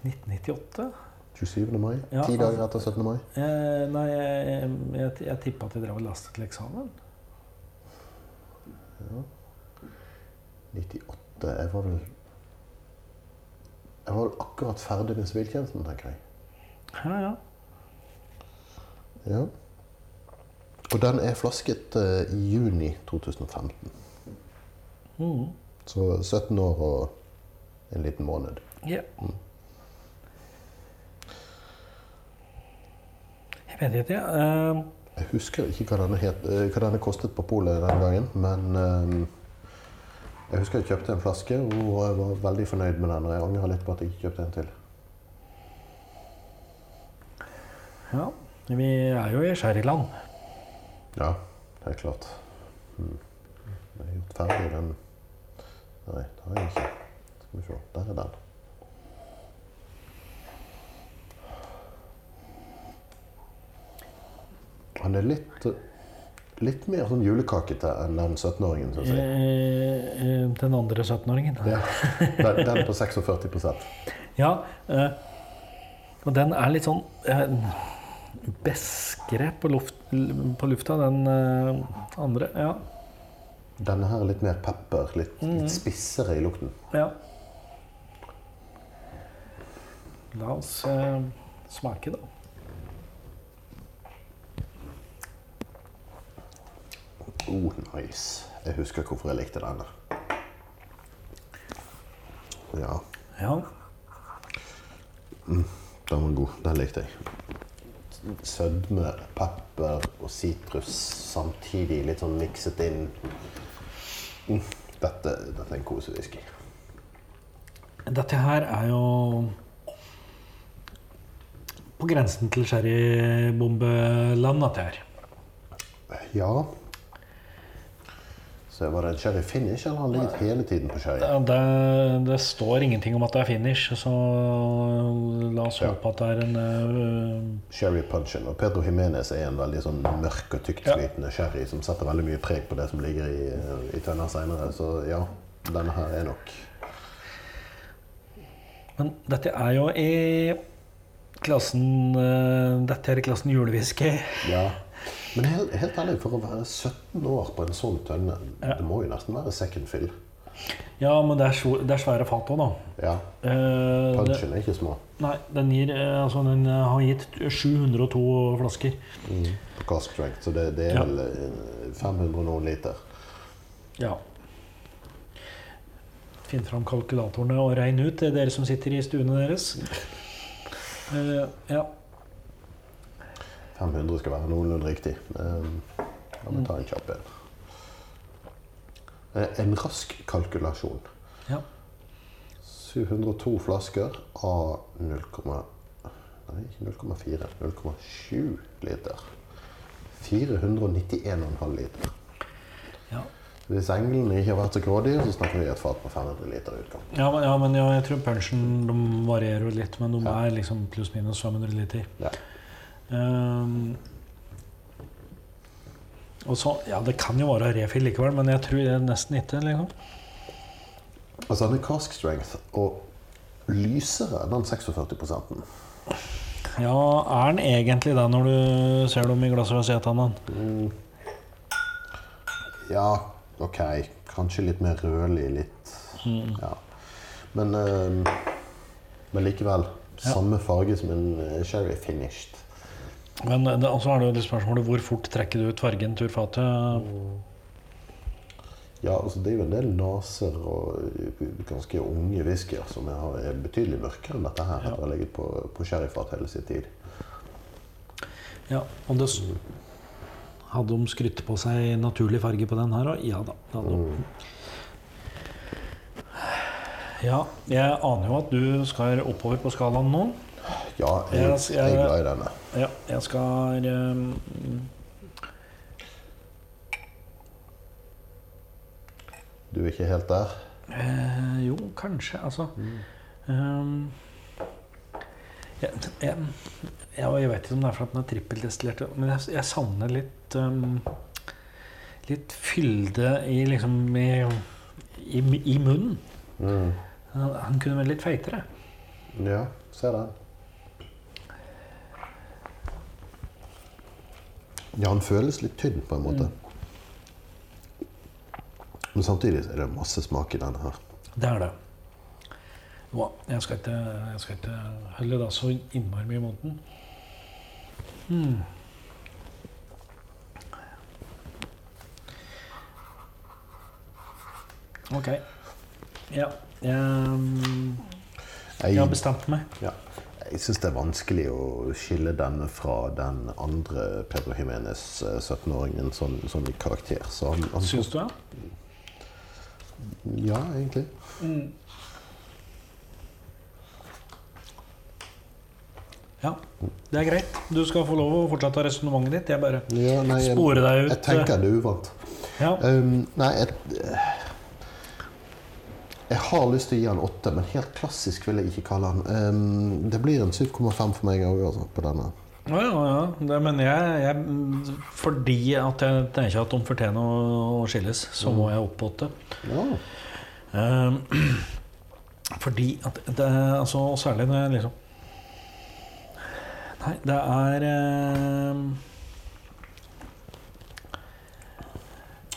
[0.05, 0.91] 1998?
[1.35, 1.79] 27.
[1.81, 1.95] mai?
[2.13, 3.03] Ja, Ti dager etter 17.
[3.07, 3.17] mai?
[3.41, 6.91] Eh, nei, jeg, jeg, jeg tippa at jeg drev og lastet til eksamen.
[10.75, 11.97] 98 Jeg var vel
[14.07, 16.17] Jeg var vel akkurat ferdig med siviltjenesten, tenker jeg.
[17.05, 17.33] Ja, ja.
[19.27, 19.43] Ja.
[20.93, 23.93] Og den er flasket eh, i juni 2015.
[25.19, 25.47] Mm.
[25.87, 28.61] Så 17 år og en liten måned.
[28.89, 29.01] Ja.
[33.81, 34.15] Jeg vet ikke.
[34.15, 34.83] Eh,
[35.17, 38.77] Jeg husker ikke hva denne, het, eh, hva denne kostet på polet den gangen, men
[38.77, 39.27] uh,
[40.53, 43.27] jeg husker jeg kjøpte en flaske og jeg var veldig fornøyd med den.
[43.27, 44.71] Og jeg angrer litt på at jeg ikke kjøpte en til.
[48.13, 48.29] ja.
[48.69, 50.22] Vi er jo i sherryland.
[51.15, 51.35] Ja,
[51.85, 52.27] helt klart.
[52.99, 53.19] Mm.
[53.99, 54.95] Jeg har gjort ferdig den
[56.03, 56.87] Nei, det har jeg ikke.
[57.43, 57.77] Skal vi se.
[57.95, 58.33] Der er den.
[65.03, 65.67] Han er litt,
[66.63, 69.19] litt mer sånn julekakete enn den 17-åringen, syns jeg.
[69.19, 71.59] Eh, eh, Den andre 17-åringen.
[71.67, 71.81] Ja.
[72.39, 73.87] Den, på 46%
[74.43, 74.53] Ja,
[74.89, 75.09] eh,
[76.23, 77.03] og den er litt sånn
[78.65, 81.83] beskere på, luft, på lufta, den eh,
[82.19, 82.49] andre.
[82.57, 82.73] Ja.
[83.83, 86.73] Denne her er litt mer pepper, litt, litt spissere i lukten.
[86.95, 87.11] ja.
[90.41, 91.19] La oss eh,
[91.69, 92.19] smake, da.
[97.49, 98.47] Oh, nice.
[98.65, 99.85] Jeg husker hvorfor jeg likte denne.
[102.79, 102.95] Ja,
[103.43, 103.59] Ja.
[105.47, 105.65] den
[106.09, 106.49] var god.
[106.65, 107.11] Den likte jeg.
[108.47, 110.91] Sødme, pepper og sitrus
[111.33, 113.09] samtidig litt sånn mikset inn.
[114.47, 114.63] Mm,
[115.03, 116.39] Dette, dette er en kosewhisky.
[118.07, 119.01] Dette her er jo
[121.99, 125.01] på grensen til sherrybombeland, dette her.
[126.35, 126.53] Ja.
[128.73, 131.19] Så var det en sherry finish, eller har han ligget hele tiden på sherry?
[131.47, 131.57] Det,
[132.31, 134.13] det står ingenting om at det er finish, så
[135.53, 135.91] la oss Ja.
[135.93, 138.47] håpe at det er en uh, Sherry punchen.
[138.49, 140.65] Og Pedro Jimenez er en veldig sånn mørk og Ja.
[140.71, 143.51] tyktflytende sherry som setter veldig mye preg på det som ligger i,
[143.97, 144.73] i tønna seinere.
[144.73, 145.21] Så ja,
[145.69, 146.55] denne her er nok
[148.99, 150.55] Men dette er jo i
[151.43, 154.13] klassen øh, Dette er i klassen julewhisky.
[154.51, 154.71] Ja.
[155.37, 158.75] Men helt, helt ærlig, for å være 17 år på en sånn tønne, Ja.
[158.77, 160.11] det må jo nesten være second fill.
[161.01, 162.67] Ja, men det er, svo- det er svære fat òg, da.
[163.03, 163.15] Ja.
[163.43, 164.97] Eh, Punchen er ikke små.
[165.21, 168.93] nei, den, gir, eh, altså, den eh, har gitt 702 flasker.
[169.79, 171.05] på cask strength, så det, det er Ja.
[171.05, 172.95] vel eh, 500 og noen liter.
[173.99, 174.15] Ja.
[176.45, 179.79] Finn fram kalkulatorene og regn ut, det er dere som sitter i stuene deres.
[181.13, 181.83] Eh, ja.
[183.83, 185.17] 500 skal være noenlunde riktig.
[185.39, 186.07] Eh,
[186.43, 187.21] La meg ta en kjapp en.
[189.35, 191.01] Eh, En rask kalkulasjon.
[191.51, 191.61] ja.
[192.93, 199.23] 702 flasker av 0, nei, ikke 0,4, 0,7 liter.
[200.27, 202.11] 491,5 liter.
[203.13, 203.23] Ja.
[203.71, 206.77] Hvis englene ikke har vært så grådige, så snakker vi et fat på 500 liter
[206.83, 207.03] utgang.
[207.17, 208.97] Ja, men, ja, men ja, jeg tror punchen de
[209.31, 212.05] varierer litt, men de er liksom pluss-minus 500 liter.
[212.21, 212.33] Ja.
[213.13, 213.97] Ehm,
[216.47, 219.37] og så, ja, Det kan jo være refill likevel, men jeg tror det er nesten
[219.39, 219.61] ikke.
[219.63, 219.87] liksom.
[221.49, 223.03] Altså den er cask strength og
[223.69, 225.63] lysere enn den 46%
[226.81, 230.93] Ja, Er den egentlig det når du ser dem i glasset og ser den?
[232.91, 233.09] Ja,
[233.61, 233.81] ok.
[234.33, 235.93] Kanskje litt mer rødlig, litt
[236.25, 236.73] Ja.
[237.55, 238.33] Men, eh,
[239.33, 239.85] men likevel.
[240.25, 240.31] Ja.
[240.33, 242.57] Samme farge som en eh, sherry finished.
[243.49, 246.15] Men det, og så er det jo litt spørsmålet hvor fort trekker du ut fargen
[246.19, 247.09] til fatet?
[249.03, 253.23] Ja, altså Det er jo en del naser og eh, ganske unge whiskyer som er,
[253.51, 254.85] er betydelig mørkere enn dette her.
[254.85, 254.93] Ja.
[254.93, 256.87] etter å ha ligget på, på sherryfat hele sin tid.
[258.71, 259.29] Ja, og det
[260.73, 263.25] Hadde de skrytt på seg naturlig farge på den her òg?
[263.29, 263.53] Ja da.
[263.69, 263.97] det hadde de.
[264.09, 264.23] Mm.
[267.23, 270.23] Ja, jeg aner jo at du skal oppover på skalaen nå.
[270.99, 272.51] Ja, jeg, Jeg- jeg er glad i denne.
[272.77, 274.41] Ja, jeg skal um...
[279.75, 280.53] Du er ikke helt der?
[280.93, 282.41] eh, Jo, kanskje.
[282.45, 282.67] Altså
[283.49, 284.11] ehm,
[285.83, 285.91] jeg,
[286.23, 286.37] jeg,
[287.17, 289.65] jeg, jeg vet ikke om det er for at den er trippeldestillert, men jeg, jeg
[289.65, 291.01] savner litt um,
[292.29, 294.27] Litt fylde i liksom i,
[295.27, 295.41] i,
[295.75, 296.19] i munnen.
[296.63, 296.93] Mm.
[297.33, 298.61] Han han kunne vært litt feitere.
[299.43, 300.29] Ja, ser den.
[305.01, 306.49] Ja, han føles litt tynn på en måte.
[309.13, 310.99] Men samtidig er det masse smak i denne her.
[311.35, 311.71] Det er det.
[313.13, 313.97] Nå, jeg skal ikke,
[314.33, 314.77] jeg skal ikke
[315.19, 316.79] holde da så innmari mye mot den.
[318.29, 318.61] Mm.
[325.13, 325.29] Ok.
[326.33, 326.49] Ja.
[326.83, 327.41] Jeg,
[328.81, 329.61] jeg har bestemt meg.
[329.85, 329.93] ja,
[330.53, 331.63] jeg syns det er vanskelig å
[331.97, 337.23] skille denne fra den andre Pedro Jimenez, eh, 17-åringen, sånn, sånn i karakter.
[337.33, 338.29] Så han, han Syns du det?
[340.51, 341.07] Ja, egentlig.
[346.43, 346.57] Ja,
[347.13, 347.59] det er greit.
[347.71, 349.53] Du skal få lov å fortsette resonnementet ditt.
[349.55, 351.13] Jeg bare Ja, nei, sporer deg ut.
[351.15, 352.11] jeg tenker det er uvant.
[352.59, 352.73] Ja.
[352.83, 353.77] Um, nei, jeg,
[356.33, 359.11] jeg har lyst til å gi han åtte, men helt klassisk vil jeg ikke kalle
[359.13, 359.27] han.
[359.27, 360.73] Um, det blir en 7,5
[361.19, 362.31] for meg òg, altså, på denne.
[362.71, 363.23] Ja, ja, ja.
[363.43, 368.69] Det, men jeg, jeg Fordi at jeg tenker at de fortjener å, skilles, så må
[368.71, 369.31] jeg opp på åtte.
[369.67, 369.87] Ja.
[370.73, 371.19] Um,
[372.63, 374.99] fordi at det Altså, særlig når jeg liksom
[377.03, 378.83] Nei, det er ehm,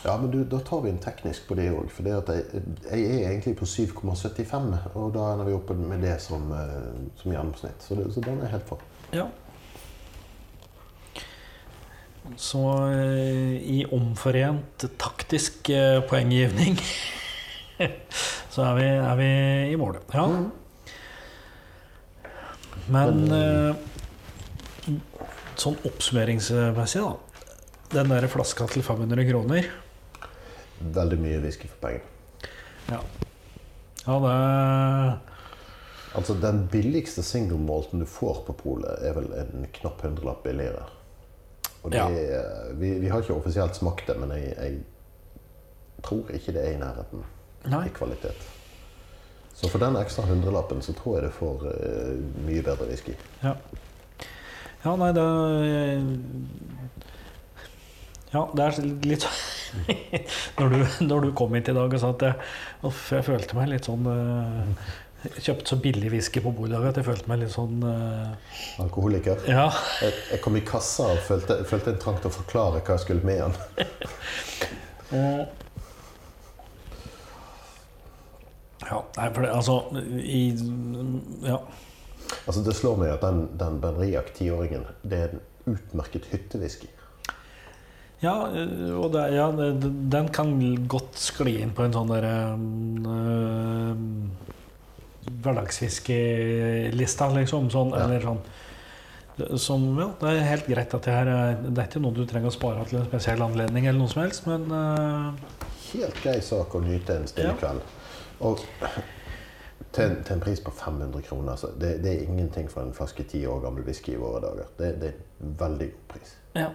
[0.06, 1.88] ja, men du, da tar vi en teknisk på det òg.
[1.90, 6.14] For det jeg, jeg er egentlig på 7,75, og da ender vi oppe med det
[6.22, 7.82] som, eh, som gjennomsnitt.
[7.82, 8.84] Så, det, så den er helt for.
[9.16, 9.26] Ja.
[12.38, 16.78] Så eh, i omforent taktisk eh, poenggivning
[18.54, 19.30] så er vi, er vi
[19.72, 19.98] i mål.
[20.14, 20.28] Ja.
[22.94, 23.74] Men Men
[25.58, 27.16] sånn oppsummeringsmessig, da.
[27.90, 29.66] Den der flaska til 500 kroner
[30.80, 32.04] Veldig mye whisky for pengene.
[32.90, 33.00] Ja,
[34.06, 34.34] ja det
[36.16, 40.86] Altså, den billigste single malten du får på polet, er vel en knapp hundrelapp billigere.
[41.82, 42.06] Og det, Ja.
[42.72, 44.78] vi, vi har ikke offisielt smakt det, men jeg, jeg
[46.02, 47.24] tror ikke det er i nærheten
[47.68, 47.82] Nei.
[47.86, 48.46] i kvalitet.
[49.54, 52.16] Så for den ekstra hundrelappen så tror jeg det får uh,
[52.46, 53.14] mye bedre whisky.
[53.42, 53.54] Ja.
[54.84, 55.26] Ja, nei, det
[58.32, 59.24] Ja, det er litt
[60.58, 62.52] når, du, når du kom hit i dag og sa at jeg,
[63.16, 64.94] jeg følte meg litt sånn uh,
[65.26, 68.36] Kjøpt så billig whisky på bordet at jeg følte meg litt sånn uh...
[68.84, 69.40] Alkoholiker.
[69.50, 69.64] Ja.
[70.04, 73.06] Jeg, jeg kom i kassa og følte, følte en trang til å forklare hva jeg
[73.08, 73.54] skulle med den.
[75.16, 75.54] Og
[78.86, 79.76] Ja, nei, for det Altså
[80.20, 80.42] i
[81.46, 81.58] Ja.
[82.46, 86.88] Altså, det slår meg at den, den Benriak tiåringen, det er en utmerket hyttewhisky.
[88.22, 89.50] Ja, øh, og det, ja,
[90.16, 90.54] den kan
[90.88, 92.36] godt skli inn på en sånn derre
[93.12, 93.96] øh,
[95.26, 97.68] Hverdagsfiske-lista, liksom.
[97.70, 98.04] Sånn, Ja.
[98.06, 98.40] Eller sånn.
[99.60, 102.22] Som, ja, det er helt greit at det her er Det er ikke noe du
[102.24, 105.34] trenger å spare til en spesiell anledning, eller noe som helst, men øh,
[105.90, 107.80] Helt grei sak å nyte en stille kveld.
[108.48, 108.62] Og
[109.92, 112.94] til en, til en pris på 500 kroner, altså, det, det er ingenting for en
[112.96, 114.66] flaske ti år gammel whisky i våre dager.
[114.80, 116.32] Det, det er en veldig god pris.
[116.56, 116.70] ja.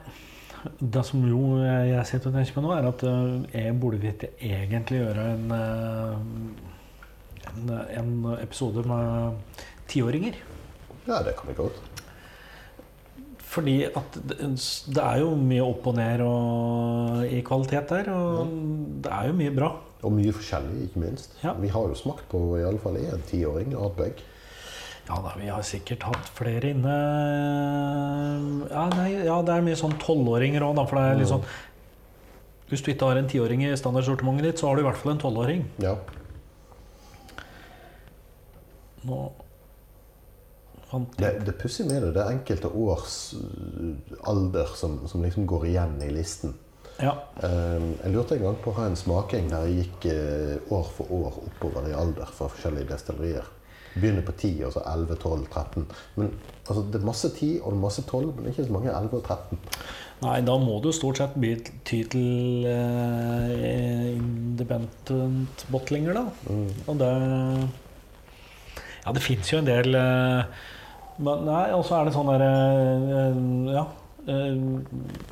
[0.79, 4.11] Det som jo jeg sitter og tenker på nå, er at øh, jeg burde vi
[4.13, 6.17] ikke egentlig gjøre en, øh,
[7.51, 9.39] en, en episode med
[9.89, 10.37] tiåringer.
[11.07, 11.81] Ja, det kan vi godt.
[13.51, 18.53] Fordi at det, er jo mye opp og ned og, i kvalitet der, og
[19.03, 19.71] det er jo mye bra.
[20.07, 21.35] Og mye forskjellig, ikke minst.
[21.43, 21.57] Ja.
[21.59, 24.21] Vi har jo smakt på i alle fall én tiåring, Ardbeg.
[25.11, 26.93] Ja da, vi har sikkert hatt flere inne
[28.71, 30.85] Ja, nei, ja det er mye sånn tolvåringer òg, da.
[30.87, 31.43] For det er litt sånn
[32.71, 35.11] Hvis du ikke har en tiåring i standardsortimentet ditt, så har du i hvert fall
[35.11, 35.65] en tolvåring.
[35.83, 35.97] Ja.
[39.03, 39.21] Nå
[40.91, 45.23] fant Det, jeg det pussige med det, det er enkelte års uh, alder som, som
[45.25, 46.55] liksom går igjen i listen.
[47.01, 47.17] Ja.
[47.41, 50.91] Um, jeg lurte en gang på å ha en smaking der jeg gikk uh, år
[50.95, 53.57] for år oppover i alder for forskjellige destillerier.
[53.95, 55.85] Begynner på 10, og så 11, 12, 13.
[56.15, 56.29] Men
[56.67, 59.17] altså, Det er masse 10 og det er masse 12, men ikke så mange 11
[59.19, 59.59] og 13.
[60.21, 66.25] Nei, da må du stort sett by ty til eh, independent bottlinger, da.
[66.87, 67.11] Og det
[69.01, 70.43] Ja, det fins jo en del eh,
[71.21, 72.51] men Nei, og så er det sånn derre
[73.17, 73.83] eh, Ja.
[74.29, 74.61] eh,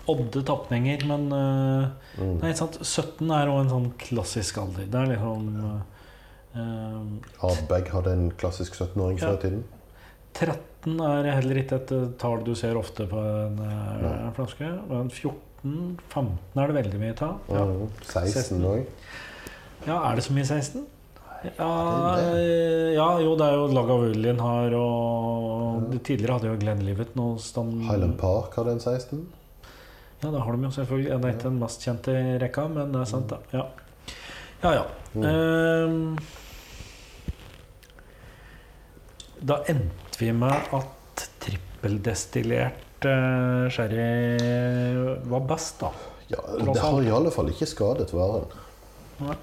[0.09, 1.85] Odde tapninger, men eh,
[2.19, 2.79] Nei, ikke sant.
[2.81, 4.89] 17 er òg en sånn klassisk alder.
[4.89, 5.47] Det er liksom
[6.55, 9.37] eh, Ardbeg hadde en klassisk 17-åring før Ja.
[9.37, 9.63] i tiden.
[10.39, 14.31] 13 er heller ikke et eh, tall du ser ofte på en eh, Nei.
[14.37, 14.69] flaske.
[14.89, 17.41] Men 14-15 er det veldig mye av.
[17.49, 17.65] Ja.
[17.65, 18.85] Mm, 16 òg.
[19.87, 20.85] ja, er det så mye 16?
[21.39, 21.71] Ja,
[22.19, 25.99] eh, ja jo, det er jo Lagavulin her, og ja.
[26.03, 27.77] tidligere hadde jo Glenlivet noe stand...
[27.87, 29.21] Highland Park hadde en 16.
[30.19, 31.11] Ja, det har de jo selvfølgelig.
[31.15, 33.39] Det er ikke den mest kjente i rekka, men det er sant, det.
[33.55, 33.65] Ja,
[34.65, 34.73] ja.
[34.81, 34.83] ja.
[35.13, 35.23] Mm.
[35.29, 36.17] Ehm,
[39.39, 45.93] da endte vi med at trippeldestillert uh, sherry var best, da.
[46.29, 48.51] Ja, det har i alle fall ikke skadet varen.
[49.23, 49.37] Nei.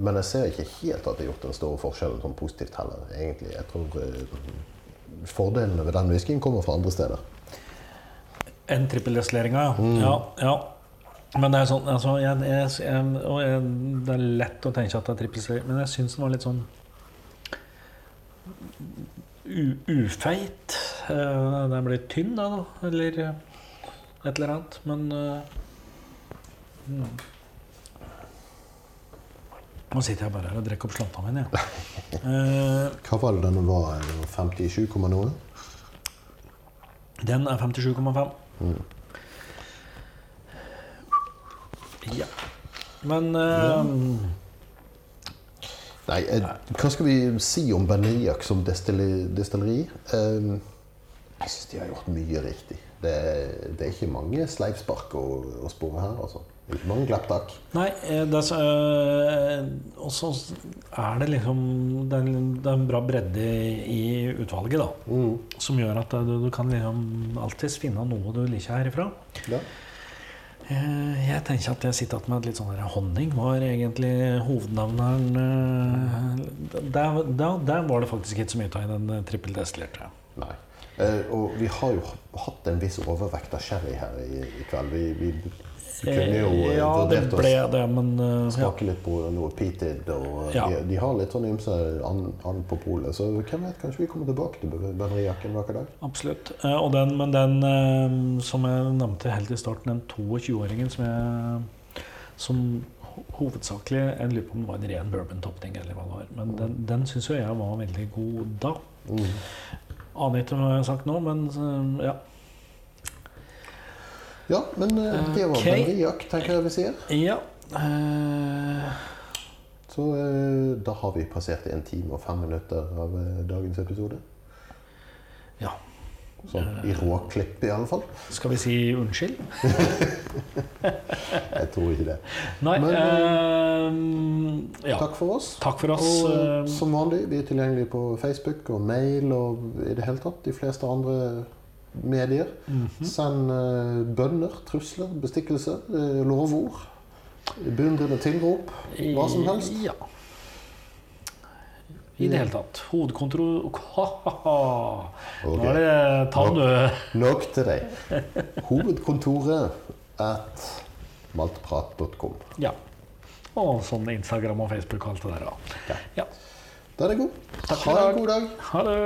[0.00, 3.02] Men jeg ser ikke helt at det har gjort den store forskjellen sånn positivt heller,
[3.12, 3.50] egentlig.
[3.52, 7.24] Jeg tror eh, fordelene ved den whiskyen kommer fra andre steder.
[8.70, 9.74] En trippeldestilleringa, ja.
[9.76, 9.98] Mm.
[10.00, 10.14] ja.
[10.40, 10.54] Ja.
[11.40, 13.58] Men det er sånn altså, jeg, jeg, jeg,
[14.02, 16.46] Det er lett å tenke at det er trippeldestillering, men jeg syns den var litt
[16.46, 16.62] sånn
[19.88, 20.76] ufeit.
[21.10, 23.34] Uh, Den blir tynn, da, da, eller eh,
[24.24, 24.80] et eller annet.
[24.84, 25.40] Men uh,
[26.86, 27.10] mm.
[29.90, 31.64] Nå sitter jeg bare her og drikker opp slanta mi, Ja.
[32.20, 33.98] Uh, Hva var det den var?
[34.06, 35.32] Det var 57, komma noe?
[37.26, 38.30] Den er 57,5.
[42.16, 42.26] Ja.
[43.02, 43.84] Men eh,
[46.10, 49.26] Nei, eh, hva skal vi si om Benriac som destilleri?
[49.36, 49.80] destilleri?
[50.16, 50.54] Eh,
[51.40, 52.78] jeg syns de har gjort mye riktig.
[53.00, 53.12] Det,
[53.78, 55.26] det er ikke mange sleivspark å,
[55.64, 56.42] å spore her, altså.
[56.70, 57.54] Ikke mange klepptak.
[57.74, 59.62] Nei, eh, det er så, eh,
[59.98, 60.30] Og så
[60.98, 61.62] er det liksom
[62.10, 62.28] det er,
[62.60, 63.46] det er en bra bredde
[63.90, 64.02] i
[64.34, 64.90] utvalget, da.
[65.62, 69.08] Som gjør at du, du kan liksom alltids finne noe du liker herifra.
[69.50, 69.62] Ja.
[70.70, 74.12] Eh, Jeg tenker at jeg sitter igjen med litt sånn der honning var egentlig
[74.46, 75.24] hovednavneren.
[75.36, 80.10] eh, Der, der, der var det faktisk ikke så mye av i den eh, trippeldestillerte.
[80.40, 80.52] Nei.
[81.32, 82.02] Og vi har jo
[82.36, 84.90] hatt en viss overvekt av sherry her i, i kveld.
[84.92, 85.30] Vi, vi,
[86.04, 88.70] vi kunne jo eh, Ja, det ble det, men eh, ja.
[88.88, 90.08] litt på noe peated.
[90.14, 90.68] Og Ja.
[90.68, 91.74] de, de har litt sånn ymse
[92.06, 93.14] an, an på polet.
[93.16, 95.90] Så hvem vet, kanskje vi kommer tilbake til Benriac hver dag?
[96.02, 96.52] Absolutt.
[96.64, 102.06] Eh, Og den, men den som jeg nevnte helt i starten, den 22-åringen som jeg
[102.40, 102.60] som
[103.36, 106.26] hovedsakelig Jeg lurer på om det var en ren bourbon-topning, eller hva det var.
[106.38, 108.72] Men den, den syns jo jeg var veldig god da.
[110.20, 111.46] Aner ikke hva jeg har sagt nå, men
[112.00, 112.14] ja.
[114.50, 115.66] Ja, men eh, det var Ok.
[116.00, 116.94] jakt, tenker jeg vi sier.
[117.14, 117.36] ja.
[117.76, 118.90] eh,
[119.90, 123.14] Så eh, da har vi passert en time og fem minutter av
[123.50, 124.18] dagens episode.
[125.60, 125.76] ja.
[126.48, 128.00] Sånn i råklipp, i alle fall.
[128.32, 129.36] Skal vi si unnskyld?
[131.60, 132.14] Jeg tror ikke det.
[132.64, 132.78] Nei.
[132.80, 134.96] Men, uh, ja.
[135.02, 135.50] Takk for oss.
[135.60, 136.08] Takk for oss.
[136.24, 140.40] Og som vanlig, vi er tilgjengelige på Facebook og mail og i det hele tatt
[140.48, 141.44] de fleste andre
[141.92, 142.46] medier.
[142.66, 143.04] mhm.
[143.06, 146.86] Send uh, bønner, trusler, bestikkelser, uh, lovord.
[147.64, 148.70] Beundrende tilrop.
[148.96, 149.72] Hva som helst.
[149.82, 149.96] Ja.
[152.20, 152.82] I det hele tatt.
[152.90, 153.40] Hovedkontor
[155.44, 156.66] Nå er det tann, du.
[157.22, 157.80] Nok til deg.
[158.68, 159.72] Hovedkontoret
[160.20, 160.66] at
[161.38, 162.36] maltprat.com.
[162.60, 162.74] Ja.
[163.58, 165.48] Og sånn Instagram og Facebook og alt det der.
[165.48, 165.52] da.
[165.88, 165.96] Ja.
[166.20, 166.26] Ja.
[166.98, 167.30] Da er det god.
[167.64, 168.48] Takk Ha en god dag.
[168.70, 169.00] Ha det.